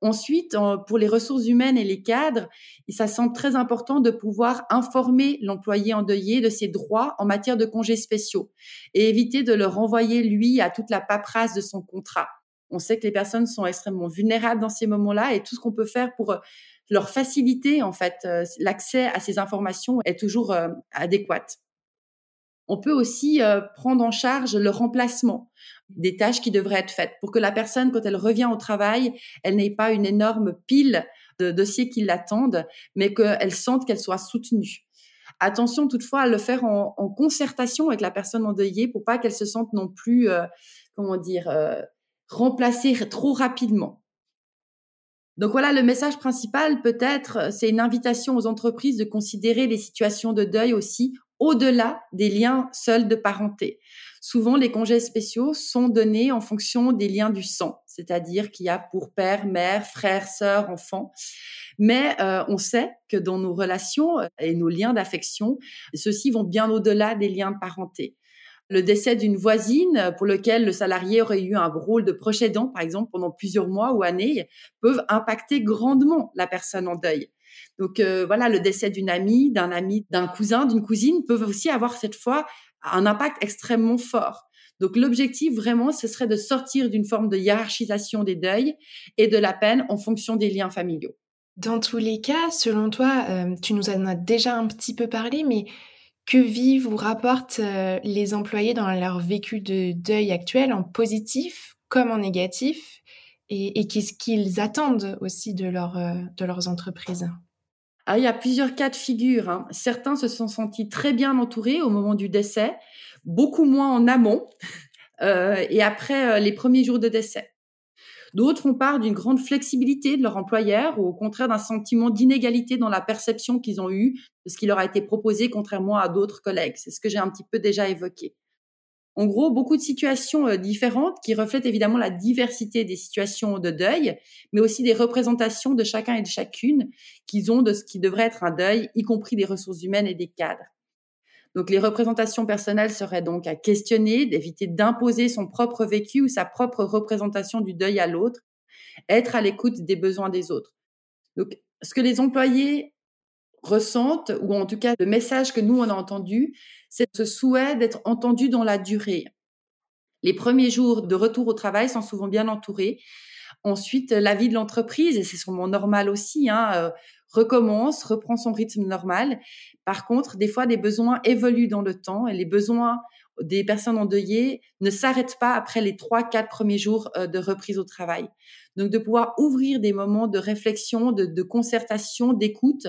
Ensuite, 0.01 0.57
pour 0.87 0.97
les 0.97 1.09
ressources 1.09 1.47
humaines 1.49 1.77
et 1.77 1.85
les 1.85 2.03
cadres, 2.03 2.49
ça 2.89 3.09
semble 3.09 3.33
très 3.33 3.57
important 3.57 3.99
de 3.99 4.13
pouvoir 4.13 4.65
informer 4.71 5.39
l'employé 5.43 5.93
endeuillé 5.93 6.41
de 6.41 6.49
ses 6.49 6.69
droits 6.69 7.17
en 7.19 7.25
matière 7.25 7.57
de 7.57 7.65
congés 7.65 7.97
spéciaux 7.97 8.53
et 8.95 9.09
éviter 9.09 9.43
de 9.43 9.55
le 9.55 9.67
renvoyer, 9.67 10.23
lui, 10.23 10.61
à 10.61 10.71
toute 10.71 10.91
la 10.91 11.01
paperasse 11.01 11.55
de 11.55 11.61
son 11.61 11.83
contrat. 11.83 12.29
On 12.71 12.79
sait 12.79 12.99
que 12.99 13.05
les 13.05 13.13
personnes 13.13 13.47
sont 13.47 13.67
extrêmement 13.67 14.09
vulnérables 14.09 14.61
dans 14.61 14.69
ces 14.69 14.87
moments-là 14.87 15.35
et 15.35 15.43
tout 15.43 15.55
ce 15.55 15.61
qu'on 15.61 15.73
peut 15.73 15.87
faire 15.87 16.15
pour 16.17 16.33
euh, 16.33 16.39
leur 16.91 17.09
faciliter, 17.09 17.83
en 17.83 17.93
fait, 17.93 18.17
euh, 18.25 18.45
l'accès 18.59 19.07
à 19.07 19.21
ces 19.21 19.39
informations 19.39 20.01
est 20.05 20.19
toujours 20.19 20.53
euh, 20.53 20.69
adéquat. 20.93 21.47
On 22.71 22.79
peut 22.79 22.93
aussi 22.93 23.41
prendre 23.77 24.05
en 24.05 24.11
charge 24.11 24.55
le 24.55 24.69
remplacement 24.69 25.51
des 25.89 26.17
tâches 26.17 26.41
qui 26.41 26.51
devraient 26.51 26.81
être 26.81 26.91
faites 26.91 27.13
pour 27.21 27.31
que 27.31 27.39
la 27.39 27.53
personne, 27.53 27.93
quand 27.93 28.05
elle 28.05 28.17
revient 28.17 28.49
au 28.53 28.57
travail, 28.57 29.19
elle 29.43 29.57
n'ait 29.57 29.75
pas 29.75 29.93
une 29.93 30.07
énorme 30.07 30.55
pile 30.67 31.07
de 31.39 31.51
dossiers 31.51 31.89
qui 31.89 32.03
l'attendent, 32.03 32.67
mais 32.95 33.15
qu'elle 33.15 33.55
sente 33.55 33.87
qu'elle 33.87 34.01
soit 34.01 34.19
soutenue. 34.19 34.85
Attention 35.41 35.87
toutefois 35.87 36.23
à 36.23 36.27
le 36.27 36.39
faire 36.39 36.65
en, 36.65 36.93
concertation 37.17 37.89
avec 37.89 38.01
la 38.01 38.11
personne 38.11 38.45
endeuillée 38.45 38.89
pour 38.89 39.05
pas 39.05 39.19
qu'elle 39.19 39.33
se 39.33 39.45
sente 39.45 39.73
non 39.73 39.89
plus, 39.89 40.29
euh, 40.29 40.45
comment 40.95 41.17
dire, 41.17 41.49
euh, 41.49 41.81
remplacée 42.29 42.95
trop 43.09 43.33
rapidement. 43.33 44.03
Donc 45.37 45.53
voilà, 45.53 45.73
le 45.73 45.85
message 45.85 46.19
principal 46.19 46.83
peut-être, 46.83 47.53
c'est 47.53 47.69
une 47.69 47.79
invitation 47.79 48.37
aux 48.37 48.47
entreprises 48.47 48.97
de 48.97 49.05
considérer 49.05 49.69
les 49.69 49.79
situations 49.79 50.33
de 50.33 50.43
deuil 50.43 50.73
aussi 50.73 51.15
au-delà 51.39 52.03
des 52.13 52.29
liens 52.29 52.69
seuls 52.73 53.09
de 53.09 53.15
parenté. 53.15 53.81
Souvent, 54.21 54.57
les 54.57 54.71
congés 54.71 55.01
spéciaux 55.01 55.55
sont 55.55 55.89
donnés 55.89 56.33
en 56.33 56.41
fonction 56.41 56.93
des 56.93 57.09
liens 57.09 57.31
du 57.31 57.43
sang, 57.43 57.81
c'est-à-dire 57.87 58.51
qu'il 58.51 58.67
y 58.67 58.69
a 58.69 58.79
pour 58.79 59.13
père, 59.13 59.47
mère, 59.47 59.87
frère, 59.87 60.27
sœur, 60.27 60.71
enfant. 60.71 61.13
Mais 61.79 62.21
euh, 62.21 62.45
on 62.49 62.59
sait 62.59 62.91
que 63.09 63.17
dans 63.17 63.39
nos 63.39 63.55
relations 63.55 64.17
et 64.41 64.55
nos 64.55 64.69
liens 64.69 64.93
d'affection, 64.93 65.59
ceux-ci 65.95 66.31
vont 66.31 66.43
bien 66.43 66.69
au-delà 66.69 67.15
des 67.15 67.29
liens 67.29 67.53
de 67.53 67.59
parenté. 67.61 68.17
Le 68.71 68.83
décès 68.83 69.17
d'une 69.17 69.37
voisine 69.37 70.13
pour 70.19 70.27
lequel 70.27 70.67
le 70.67 70.73
salarié 70.73 71.23
aurait 71.23 71.43
eu 71.43 71.57
un 71.57 71.69
rôle 71.69 72.05
de 72.05 72.13
proche 72.13 72.43
aidant, 72.43 72.67
par 72.67 72.83
exemple, 72.83 73.11
pendant 73.11 73.31
plusieurs 73.31 73.69
mois 73.69 73.95
ou 73.95 74.03
années, 74.03 74.49
peuvent 74.83 75.05
impacter 75.09 75.63
grandement 75.63 76.33
la 76.35 76.47
personne 76.47 76.87
en 76.87 76.97
deuil. 76.97 77.31
Donc 77.79 78.01
euh, 78.01 78.27
voilà, 78.27 78.49
le 78.49 78.61
décès 78.61 78.91
d'une 78.91 79.11
amie, 79.11 79.53
d'un 79.53 79.71
ami, 79.71 80.07
d'un 80.11 80.27
cousin, 80.27 80.67
d'une 80.67 80.83
cousine 80.83 81.25
peuvent 81.27 81.47
aussi 81.49 81.71
avoir 81.71 81.95
cette 81.97 82.15
fois 82.15 82.47
un 82.83 83.07
impact 83.07 83.43
extrêmement 83.43 83.99
fort. 83.99 84.49
Donc 84.81 84.97
l'objectif 84.97 85.55
vraiment, 85.55 85.93
ce 85.93 86.07
serait 86.07 86.27
de 86.27 86.37
sortir 86.37 86.89
d'une 86.91 87.05
forme 87.05 87.29
de 87.29 87.37
hiérarchisation 87.37 88.23
des 88.25 88.37
deuils 88.37 88.75
et 89.17 89.27
de 89.27 89.37
la 89.37 89.53
peine 89.53 89.85
en 89.89 89.97
fonction 89.97 90.37
des 90.37 90.51
liens 90.51 90.71
familiaux. 90.71 91.17
Dans 91.57 91.81
tous 91.81 91.99
les 91.99 92.21
cas, 92.21 92.51
selon 92.53 92.89
toi, 92.89 93.25
euh, 93.29 93.57
tu 93.61 93.75
nous 93.75 93.91
en 93.91 94.07
as 94.07 94.15
déjà 94.15 94.57
un 94.57 94.69
petit 94.69 94.95
peu 94.95 95.09
parlé, 95.09 95.43
mais 95.43 95.65
que 96.27 96.39
vivent 96.39 96.87
ou 96.87 96.97
rapportent 96.97 97.59
euh, 97.59 97.99
les 98.05 98.35
employés 98.35 98.75
dans 98.75 98.89
leur 98.93 99.19
vécu 99.19 99.61
de 99.61 99.93
deuil 99.93 100.31
actuel 100.31 100.73
en 100.73 100.85
positif 100.85 101.75
comme 101.89 102.11
en 102.11 102.19
négatif 102.19 103.03
et, 103.51 103.87
qu'est-ce 103.89 104.13
qu'ils 104.13 104.61
attendent 104.61 105.17
aussi 105.23 105.55
de, 105.55 105.67
leur, 105.67 105.95
de 105.97 106.45
leurs 106.45 106.69
entreprises? 106.69 107.31
Ah, 108.11 108.17
il 108.17 108.25
y 108.25 108.27
a 108.27 108.33
plusieurs 108.33 108.75
cas 108.75 108.89
de 108.89 108.97
figure. 108.97 109.51
Hein. 109.51 109.67
Certains 109.71 110.17
se 110.17 110.29
sont 110.29 110.49
sentis 110.49 110.89
très 110.89 111.13
bien 111.13 111.39
entourés 111.39 111.83
au 111.83 111.91
moment 111.91 112.15
du 112.15 112.31
décès, 112.31 112.75
beaucoup 113.27 113.67
moins 113.67 113.95
en 113.95 114.09
amont 114.09 114.49
euh, 115.21 115.63
et 115.69 115.83
après 115.83 116.37
euh, 116.37 116.39
les 116.39 116.53
premiers 116.53 116.85
jours 116.85 116.99
de 116.99 117.09
décès. 117.09 117.53
D'autres 118.33 118.63
font 118.63 118.73
part 118.73 118.99
d'une 118.99 119.13
grande 119.13 119.39
flexibilité 119.39 120.17
de 120.17 120.23
leur 120.23 120.39
employeur 120.39 120.99
ou 120.99 121.07
au 121.07 121.13
contraire 121.13 121.49
d'un 121.49 121.59
sentiment 121.59 122.09
d'inégalité 122.09 122.79
dans 122.79 122.89
la 122.89 123.03
perception 123.03 123.59
qu'ils 123.59 123.79
ont 123.79 123.91
eue 123.91 124.15
de 124.47 124.51
ce 124.51 124.57
qui 124.57 124.65
leur 124.65 124.79
a 124.79 124.87
été 124.87 125.03
proposé 125.03 125.51
contrairement 125.51 125.99
à 125.99 126.09
d'autres 126.09 126.41
collègues. 126.41 126.77
C'est 126.77 126.91
ce 126.91 127.01
que 127.01 127.11
j'ai 127.11 127.19
un 127.19 127.29
petit 127.29 127.45
peu 127.53 127.59
déjà 127.59 127.91
évoqué. 127.91 128.35
En 129.19 129.27
gros, 129.27 129.51
beaucoup 129.51 129.77
de 129.77 129.83
situations 129.83 130.47
euh, 130.47 130.57
différentes 130.57 131.19
qui 131.25 131.35
reflètent 131.35 131.67
évidemment 131.67 131.99
la 131.99 132.09
diversité 132.09 132.85
des 132.85 132.95
situations 132.95 133.59
de 133.59 133.73
deuil, 133.73 134.17
mais 134.53 134.61
aussi 134.61 134.85
des 134.85 134.93
représentations 134.93 135.75
de 135.75 135.83
chacun 135.83 136.15
et 136.15 136.23
de 136.23 136.29
chacune 136.29 136.89
qu'ils 137.27 137.51
ont 137.51 137.63
de 137.63 137.73
ce 137.73 137.83
qui 137.83 137.99
devrait 137.99 138.27
être 138.27 138.45
un 138.45 138.53
deuil, 138.53 138.91
y 138.95 139.03
compris 139.03 139.35
des 139.35 139.45
ressources 139.45 139.83
humaines 139.83 140.07
et 140.07 140.15
des 140.15 140.29
cadres. 140.29 140.63
Donc 141.57 141.69
les 141.69 141.81
représentations 141.81 142.47
personnelles 142.47 142.93
seraient 142.93 143.21
donc 143.21 143.49
à 143.49 143.57
questionner, 143.57 144.25
d'éviter 144.25 144.69
d'imposer 144.69 145.29
son 145.29 145.49
propre 145.49 145.85
vécu 145.85 146.21
ou 146.21 146.29
sa 146.29 146.45
propre 146.45 146.85
représentation 146.85 147.61
du 147.61 147.75
deuil 147.75 147.99
à 147.99 148.07
l'autre, 148.07 148.43
être 149.09 149.35
à 149.35 149.41
l'écoute 149.41 149.81
des 149.81 149.97
besoins 149.97 150.29
des 150.29 150.53
autres. 150.53 150.77
Donc 151.37 151.59
ce 151.83 151.93
que 151.93 152.01
les 152.01 152.21
employés 152.21 152.95
ressentent, 153.63 154.33
ou 154.43 154.55
en 154.55 154.67
tout 154.67 154.79
cas 154.79 154.95
le 154.99 155.07
message 155.07 155.53
que 155.53 155.61
nous 155.61 155.79
on 155.79 155.89
a 155.89 155.95
entendu, 155.95 156.55
c'est 156.89 157.09
ce 157.15 157.25
souhait 157.25 157.77
d'être 157.77 158.01
entendu 158.05 158.49
dans 158.49 158.65
la 158.65 158.79
durée. 158.79 159.25
Les 160.23 160.35
premiers 160.35 160.71
jours 160.71 161.07
de 161.07 161.15
retour 161.15 161.47
au 161.47 161.53
travail 161.53 161.89
sont 161.89 162.03
souvent 162.03 162.29
bien 162.29 162.49
entourés. 162.49 163.01
Ensuite, 163.65 164.11
la 164.11 164.35
vie 164.35 164.49
de 164.49 164.55
l'entreprise, 164.55 165.17
et 165.17 165.25
c'est 165.25 165.37
sûrement 165.37 165.69
normal 165.69 166.09
aussi, 166.09 166.49
hein, 166.49 166.71
euh, 166.75 166.91
recommence, 167.29 168.05
reprend 168.05 168.37
son 168.37 168.53
rythme 168.53 168.87
normal. 168.87 169.41
Par 169.85 170.07
contre, 170.07 170.37
des 170.37 170.49
fois, 170.49 170.67
des 170.67 170.77
besoins 170.77 171.21
évoluent 171.25 171.69
dans 171.69 171.83
le 171.83 172.01
temps 172.01 172.27
et 172.27 172.35
les 172.35 172.45
besoins 172.45 172.99
des 173.43 173.65
personnes 173.65 173.99
endeuillées 173.99 174.61
ne 174.81 174.91
s'arrêtent 174.91 175.39
pas 175.39 175.55
après 175.55 175.81
les 175.81 175.97
trois, 175.97 176.25
quatre 176.25 176.49
premiers 176.49 176.79
jours 176.79 177.09
euh, 177.17 177.27
de 177.27 177.39
reprise 177.39 177.79
au 177.79 177.85
travail. 177.85 178.29
Donc, 178.77 178.91
de 178.91 178.99
pouvoir 178.99 179.35
ouvrir 179.39 179.81
des 179.81 179.93
moments 179.93 180.27
de 180.27 180.39
réflexion, 180.39 181.13
de, 181.13 181.27
de 181.27 181.43
concertation, 181.43 182.33
d'écoute 182.33 182.89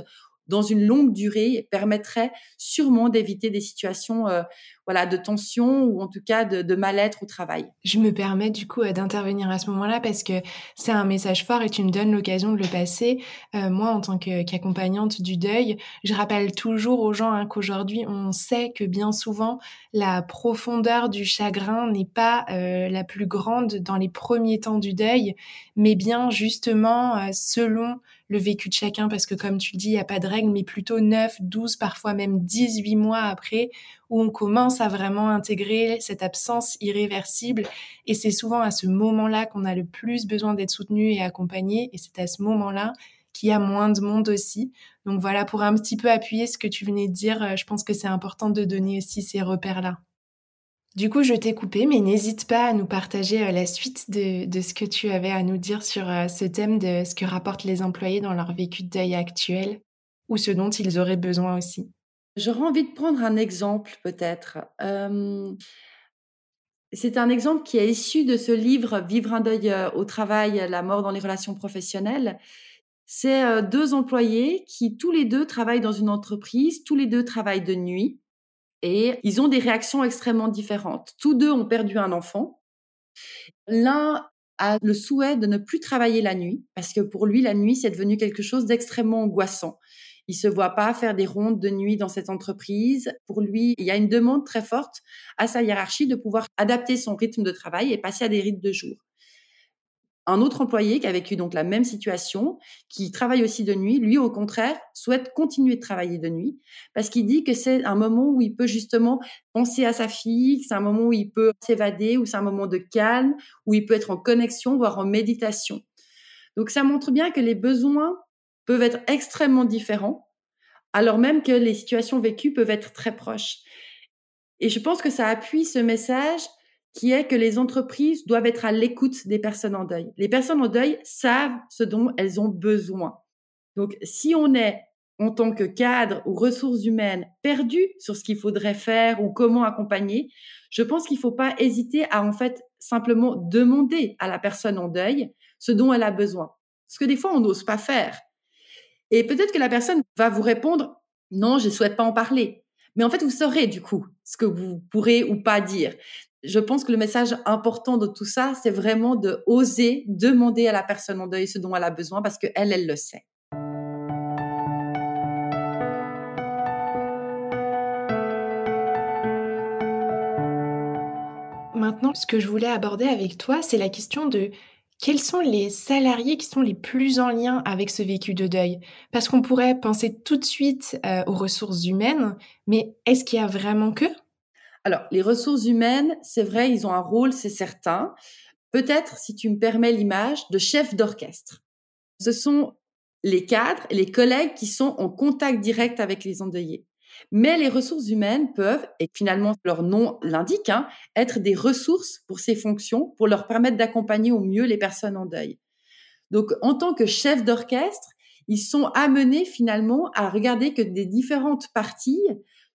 dans 0.49 0.63
une 0.63 0.85
longue 0.85 1.13
durée 1.13 1.67
permettrait 1.71 2.31
sûrement 2.57 3.07
d'éviter 3.07 3.49
des 3.49 3.61
situations 3.61 4.27
euh, 4.27 4.41
voilà 4.85 5.05
de 5.05 5.15
tension 5.15 5.83
ou 5.83 6.01
en 6.01 6.07
tout 6.07 6.21
cas 6.25 6.43
de, 6.43 6.75
mal-être 6.75 7.21
au 7.21 7.25
travail. 7.27 7.67
Je 7.83 7.99
me 7.99 8.11
permets 8.11 8.49
du 8.49 8.67
coup 8.67 8.81
euh, 8.81 8.91
d'intervenir 8.91 9.49
à 9.49 9.59
ce 9.59 9.69
moment-là 9.69 9.99
parce 9.99 10.23
que 10.23 10.41
c'est 10.75 10.91
un 10.91 11.05
message 11.05 11.45
fort 11.45 11.61
et 11.61 11.69
tu 11.69 11.83
me 11.83 11.91
donnes 11.91 12.11
l'occasion 12.11 12.51
de 12.51 12.57
le 12.57 12.67
passer. 12.67 13.23
Euh, 13.55 13.69
moi, 13.69 13.91
en 13.91 14.01
tant 14.01 14.17
qu'accompagnante 14.17 15.21
du 15.21 15.37
deuil, 15.37 15.77
je 16.03 16.13
rappelle 16.13 16.53
toujours 16.53 17.01
aux 17.01 17.13
gens 17.13 17.31
hein, 17.31 17.45
qu'aujourd'hui, 17.45 18.05
on 18.07 18.31
sait 18.31 18.71
que 18.75 18.83
bien 18.83 19.11
souvent, 19.11 19.59
la 19.93 20.23
profondeur 20.23 21.09
du 21.09 21.25
chagrin 21.25 21.91
n'est 21.91 22.05
pas 22.05 22.45
la 22.49 23.03
plus 23.03 23.27
grande 23.27 23.75
dans 23.75 23.97
les 23.97 24.09
premiers 24.09 24.59
temps 24.59 24.79
du 24.79 24.93
deuil, 24.93 25.35
mais 25.75 25.95
bien 25.95 26.29
justement 26.29 27.31
selon 27.31 27.99
le 28.29 28.37
vécu 28.37 28.69
de 28.69 28.73
chacun 28.73 29.09
parce 29.09 29.25
que 29.25 29.35
comme 29.35 29.57
tu 29.57 29.73
le 29.73 29.79
dis, 29.79 29.87
il 29.87 29.93
n'y 29.93 29.99
a 29.99 30.05
pas 30.05 30.19
de 30.19 30.27
règle, 30.27 30.51
mais 30.51 30.63
plutôt 30.63 30.99
9, 30.99 31.37
12, 31.41 31.75
parfois 31.75 32.13
même 32.13 32.39
18 32.45 32.95
mois 32.95 33.23
après 33.23 33.71
où 34.09 34.21
on 34.21 34.29
commence 34.29 34.81
à 34.81 34.87
vraiment 34.87 35.29
intégrer 35.29 35.97
cette 35.99 36.23
absence 36.23 36.77
irréversible. 36.79 37.63
Et 38.05 38.13
c'est 38.13 38.31
souvent 38.31 38.61
à 38.61 38.71
ce 38.71 38.87
moment-là 38.87 39.45
qu'on 39.45 39.65
a 39.65 39.75
le 39.75 39.85
plus 39.85 40.25
besoin 40.25 40.53
d'être 40.53 40.71
soutenu 40.71 41.11
et 41.11 41.21
accompagné. 41.21 41.89
Et 41.93 41.97
c'est 41.97 42.19
à 42.19 42.27
ce 42.27 42.41
moment-là 42.43 42.93
qu'il 43.33 43.49
y 43.49 43.51
a 43.51 43.59
moins 43.59 43.89
de 43.89 44.01
monde 44.01 44.29
aussi. 44.29 44.71
Donc 45.05 45.21
voilà, 45.21 45.45
pour 45.45 45.61
un 45.61 45.75
petit 45.75 45.97
peu 45.97 46.09
appuyer 46.09 46.47
ce 46.47 46.57
que 46.57 46.67
tu 46.67 46.85
venais 46.85 47.07
de 47.07 47.13
dire, 47.13 47.41
euh, 47.41 47.55
je 47.55 47.65
pense 47.65 47.83
que 47.83 47.93
c'est 47.93 48.07
important 48.07 48.49
de 48.49 48.63
donner 48.63 48.97
aussi 48.97 49.21
ces 49.21 49.41
repères-là. 49.41 49.99
Du 50.95 51.09
coup, 51.09 51.21
je 51.21 51.35
t'ai 51.35 51.53
coupé, 51.53 51.85
mais 51.85 51.99
n'hésite 51.99 52.47
pas 52.47 52.67
à 52.67 52.73
nous 52.73 52.87
partager 52.87 53.45
euh, 53.45 53.51
la 53.51 53.67
suite 53.67 54.09
de, 54.09 54.61
ce 54.61 54.73
que 54.73 54.85
tu 54.85 55.11
avais 55.11 55.29
à 55.29 55.43
nous 55.43 55.57
dire 55.57 55.83
sur 55.83 56.09
euh, 56.09 56.27
ce 56.27 56.45
thème 56.45 56.79
de 56.79 57.03
ce 57.05 57.13
que 57.13 57.25
rapportent 57.25 57.63
les 57.63 57.83
employés 57.83 58.21
dans 58.21 58.33
leur 58.33 58.53
vécu 58.53 58.83
de 58.83 58.89
deuil 58.89 59.13
actuel 59.13 59.81
ou 60.29 60.37
ce 60.37 60.49
dont 60.49 60.71
ils 60.71 60.97
auraient 60.97 61.15
besoin 61.15 61.57
aussi. 61.57 61.91
J'aurais 62.35 62.61
envie 62.61 62.83
de 62.83 62.93
prendre 62.93 63.23
un 63.23 63.35
exemple 63.35 63.97
peut-être. 64.03 64.59
c'est 66.91 67.17
un 67.17 67.29
exemple 67.29 67.63
qui 67.63 67.77
est 67.77 67.89
issu 67.89 68.25
de 68.25 68.37
ce 68.37 68.51
livre 68.51 68.99
Vivre 69.07 69.33
un 69.33 69.41
deuil 69.41 69.69
euh, 69.69 69.91
au 69.91 70.05
travail, 70.05 70.65
la 70.69 70.81
mort 70.81 71.03
dans 71.03 71.11
les 71.11 71.19
relations 71.19 71.53
professionnelles. 71.53 72.39
C'est 73.05 73.63
deux 73.63 73.95
employés 73.95 74.63
qui 74.67 74.95
tous 74.95 75.11
les 75.11 75.25
deux 75.25 75.47
travaillent 75.47 75.81
dans 75.81 75.91
une 75.91 76.09
entreprise, 76.09 76.83
tous 76.83 76.95
les 76.95 77.07
deux 77.07 77.25
travaillent 77.25 77.63
de 77.63 77.73
nuit 77.73 78.19
et 78.81 79.19
ils 79.23 79.41
ont 79.41 79.47
des 79.47 79.59
réactions 79.59 80.03
extrêmement 80.03 80.47
différentes. 80.47 81.13
Tous 81.19 81.33
deux 81.33 81.51
ont 81.51 81.65
perdu 81.65 81.97
un 81.97 82.11
enfant. 82.11 82.61
L'un 83.67 84.27
a 84.57 84.77
le 84.81 84.93
souhait 84.93 85.37
de 85.37 85.47
ne 85.47 85.57
plus 85.57 85.79
travailler 85.79 86.21
la 86.21 86.35
nuit 86.35 86.65
parce 86.75 86.93
que 86.93 87.01
pour 87.01 87.25
lui, 87.25 87.41
la 87.41 87.53
nuit, 87.53 87.75
c'est 87.75 87.91
devenu 87.91 88.17
quelque 88.17 88.43
chose 88.43 88.65
d'extrêmement 88.65 89.23
angoissant. 89.23 89.79
Il 90.27 90.35
se 90.35 90.47
voit 90.47 90.75
pas 90.75 90.93
faire 90.93 91.15
des 91.15 91.25
rondes 91.25 91.59
de 91.59 91.69
nuit 91.69 91.97
dans 91.97 92.07
cette 92.07 92.29
entreprise. 92.29 93.11
Pour 93.25 93.41
lui, 93.41 93.73
il 93.77 93.85
y 93.85 93.91
a 93.91 93.95
une 93.95 94.09
demande 94.09 94.45
très 94.45 94.61
forte 94.61 95.01
à 95.37 95.47
sa 95.47 95.63
hiérarchie 95.63 96.07
de 96.07 96.15
pouvoir 96.15 96.45
adapter 96.57 96.97
son 96.97 97.15
rythme 97.15 97.41
de 97.43 97.51
travail 97.51 97.91
et 97.91 97.97
passer 97.97 98.25
à 98.25 98.29
des 98.29 98.41
rythmes 98.41 98.61
de 98.61 98.71
jour. 98.71 98.95
Un 100.29 100.41
autre 100.41 100.61
employé 100.61 100.99
qui 100.99 101.07
a 101.07 101.11
vécu 101.11 101.35
donc 101.35 101.55
la 101.55 101.63
même 101.63 101.83
situation, 101.83 102.59
qui 102.87 103.09
travaille 103.09 103.43
aussi 103.43 103.63
de 103.63 103.73
nuit, 103.73 103.97
lui 103.97 104.19
au 104.19 104.29
contraire 104.29 104.79
souhaite 104.93 105.33
continuer 105.33 105.75
de 105.77 105.79
travailler 105.79 106.19
de 106.19 106.29
nuit 106.29 106.59
parce 106.93 107.09
qu'il 107.09 107.25
dit 107.25 107.43
que 107.43 107.53
c'est 107.53 107.83
un 107.83 107.95
moment 107.95 108.29
où 108.29 108.39
il 108.39 108.55
peut 108.55 108.67
justement 108.67 109.19
penser 109.53 109.85
à 109.85 109.93
sa 109.93 110.07
fille, 110.07 110.61
c'est 110.61 110.75
un 110.75 110.81
moment 110.81 111.07
où 111.07 111.13
il 111.13 111.31
peut 111.31 111.51
s'évader, 111.65 112.17
où 112.17 112.27
c'est 112.27 112.37
un 112.37 112.43
moment 112.43 112.67
de 112.67 112.77
calme, 112.77 113.33
où 113.65 113.73
il 113.73 113.87
peut 113.87 113.95
être 113.95 114.11
en 114.11 114.17
connexion, 114.17 114.77
voire 114.77 114.99
en 114.99 115.05
méditation. 115.05 115.81
Donc 116.55 116.69
ça 116.69 116.83
montre 116.83 117.09
bien 117.09 117.31
que 117.31 117.39
les 117.39 117.55
besoins 117.55 118.15
peuvent 118.67 118.83
être 118.83 118.99
extrêmement 119.07 119.65
différents, 119.65 120.29
alors 120.93 121.17
même 121.17 121.41
que 121.41 121.53
les 121.53 121.73
situations 121.73 122.19
vécues 122.19 122.53
peuvent 122.53 122.69
être 122.69 122.93
très 122.93 123.15
proches. 123.15 123.57
Et 124.59 124.69
je 124.69 124.79
pense 124.79 125.01
que 125.01 125.09
ça 125.09 125.27
appuie 125.27 125.65
ce 125.65 125.79
message 125.79 126.41
qui 126.93 127.11
est 127.11 127.27
que 127.27 127.35
les 127.35 127.57
entreprises 127.57 128.25
doivent 128.25 128.45
être 128.45 128.65
à 128.65 128.71
l'écoute 128.71 129.27
des 129.27 129.39
personnes 129.39 129.75
en 129.75 129.85
deuil. 129.85 130.11
Les 130.17 130.27
personnes 130.27 130.61
en 130.61 130.67
deuil 130.67 130.99
savent 131.03 131.57
ce 131.69 131.83
dont 131.83 132.11
elles 132.17 132.39
ont 132.39 132.49
besoin. 132.49 133.19
Donc, 133.75 133.97
si 134.01 134.33
on 134.35 134.53
est 134.55 134.81
en 135.19 135.31
tant 135.31 135.53
que 135.53 135.65
cadre 135.65 136.21
ou 136.25 136.33
ressources 136.33 136.85
humaines 136.85 137.25
perdu 137.41 137.79
sur 137.99 138.15
ce 138.15 138.23
qu'il 138.23 138.37
faudrait 138.37 138.73
faire 138.73 139.21
ou 139.21 139.31
comment 139.31 139.63
accompagner, 139.63 140.31
je 140.69 140.81
pense 140.81 141.07
qu'il 141.07 141.17
ne 141.17 141.21
faut 141.21 141.31
pas 141.31 141.55
hésiter 141.59 142.05
à 142.09 142.23
en 142.23 142.31
fait 142.31 142.63
simplement 142.79 143.35
demander 143.35 144.15
à 144.19 144.27
la 144.27 144.39
personne 144.39 144.77
en 144.77 144.87
deuil 144.87 145.33
ce 145.59 145.71
dont 145.71 145.93
elle 145.93 146.03
a 146.03 146.11
besoin. 146.11 146.51
Ce 146.87 146.97
que 146.97 147.05
des 147.05 147.17
fois 147.17 147.33
on 147.33 147.41
n'ose 147.41 147.63
pas 147.63 147.77
faire. 147.77 148.17
Et 149.11 149.25
peut-être 149.25 149.51
que 149.51 149.59
la 149.59 149.69
personne 149.69 150.03
va 150.17 150.29
vous 150.29 150.41
répondre 150.41 150.95
non, 151.31 151.59
je 151.59 151.65
ne 151.65 151.73
souhaite 151.73 151.95
pas 151.95 152.03
en 152.03 152.13
parler. 152.13 152.63
Mais 152.99 153.05
en 153.05 153.09
fait, 153.09 153.23
vous 153.23 153.29
saurez 153.29 153.65
du 153.67 153.81
coup 153.81 154.05
ce 154.25 154.35
que 154.35 154.43
vous 154.43 154.83
pourrez 154.91 155.23
ou 155.23 155.41
pas 155.41 155.61
dire. 155.61 155.95
Je 156.43 156.59
pense 156.59 156.83
que 156.83 156.91
le 156.91 156.97
message 156.97 157.33
important 157.45 157.95
de 157.95 158.05
tout 158.05 158.25
ça, 158.25 158.51
c'est 158.61 158.71
vraiment 158.71 159.15
de 159.15 159.41
oser 159.47 160.03
demander 160.07 160.67
à 160.67 160.73
la 160.73 160.83
personne 160.83 161.21
en 161.21 161.27
deuil 161.27 161.47
ce 161.47 161.59
dont 161.59 161.73
elle 161.73 161.85
a 161.85 161.91
besoin 161.91 162.21
parce 162.21 162.37
qu'elle, 162.37 162.51
elle 162.73 162.85
le 162.85 162.97
sait. 162.97 163.23
Maintenant, 171.73 172.13
ce 172.13 172.27
que 172.27 172.41
je 172.41 172.49
voulais 172.49 172.67
aborder 172.67 173.05
avec 173.05 173.37
toi, 173.37 173.61
c'est 173.61 173.77
la 173.77 173.87
question 173.87 174.25
de 174.25 174.51
quels 174.99 175.19
sont 175.19 175.39
les 175.39 175.69
salariés 175.69 176.37
qui 176.37 176.45
sont 176.45 176.61
les 176.61 176.73
plus 176.73 177.19
en 177.19 177.29
lien 177.29 177.61
avec 177.65 177.89
ce 177.89 178.03
vécu 178.03 178.33
de 178.33 178.47
deuil? 178.47 178.79
Parce 179.11 179.29
qu'on 179.29 179.41
pourrait 179.41 179.79
penser 179.79 180.13
tout 180.13 180.35
de 180.35 180.43
suite 180.43 180.99
euh, 181.05 181.23
aux 181.25 181.33
ressources 181.33 181.85
humaines, 181.85 182.35
mais 182.67 182.95
est-ce 183.05 183.23
qu'il 183.23 183.39
y 183.39 183.41
a 183.41 183.47
vraiment 183.47 183.93
que? 183.93 184.05
Alors, 184.83 185.01
les 185.11 185.21
ressources 185.21 185.65
humaines, 185.65 186.17
c'est 186.21 186.43
vrai, 186.43 186.69
ils 186.71 186.85
ont 186.85 186.93
un 186.93 187.01
rôle, 187.01 187.31
c'est 187.31 187.49
certain. 187.49 188.13
Peut-être, 188.71 189.17
si 189.17 189.35
tu 189.35 189.49
me 189.49 189.57
permets 189.57 189.93
l'image, 189.93 190.47
de 190.49 190.57
chef 190.57 190.93
d'orchestre. 190.93 191.63
Ce 192.19 192.33
sont 192.33 192.73
les 193.23 193.45
cadres 193.45 193.85
et 193.89 193.95
les 193.95 194.11
collègues 194.11 194.53
qui 194.53 194.67
sont 194.67 194.95
en 194.97 195.09
contact 195.09 195.61
direct 195.61 195.99
avec 196.01 196.25
les 196.25 196.41
endeuillés. 196.41 196.85
Mais 197.31 197.57
les 197.57 197.69
ressources 197.69 198.09
humaines 198.09 198.53
peuvent, 198.53 198.87
et 198.99 199.09
finalement 199.13 199.53
leur 199.63 199.83
nom 199.83 200.19
l'indique, 200.23 200.69
hein, 200.69 200.87
être 201.15 201.39
des 201.39 201.55
ressources 201.55 202.19
pour 202.27 202.39
ces 202.39 202.55
fonctions, 202.55 203.13
pour 203.17 203.27
leur 203.27 203.47
permettre 203.47 203.77
d'accompagner 203.77 204.31
au 204.31 204.39
mieux 204.39 204.65
les 204.65 204.77
personnes 204.77 205.17
en 205.17 205.25
deuil. 205.25 205.59
Donc, 206.31 206.51
en 206.61 206.75
tant 206.75 206.93
que 206.93 207.05
chef 207.05 207.43
d'orchestre, 207.43 208.09
ils 208.47 208.57
sont 208.57 208.85
amenés 208.95 209.45
finalement 209.45 210.09
à 210.15 210.29
regarder 210.29 210.73
que 210.73 210.81
des 210.81 211.05
différentes 211.05 211.67
parties 211.73 212.25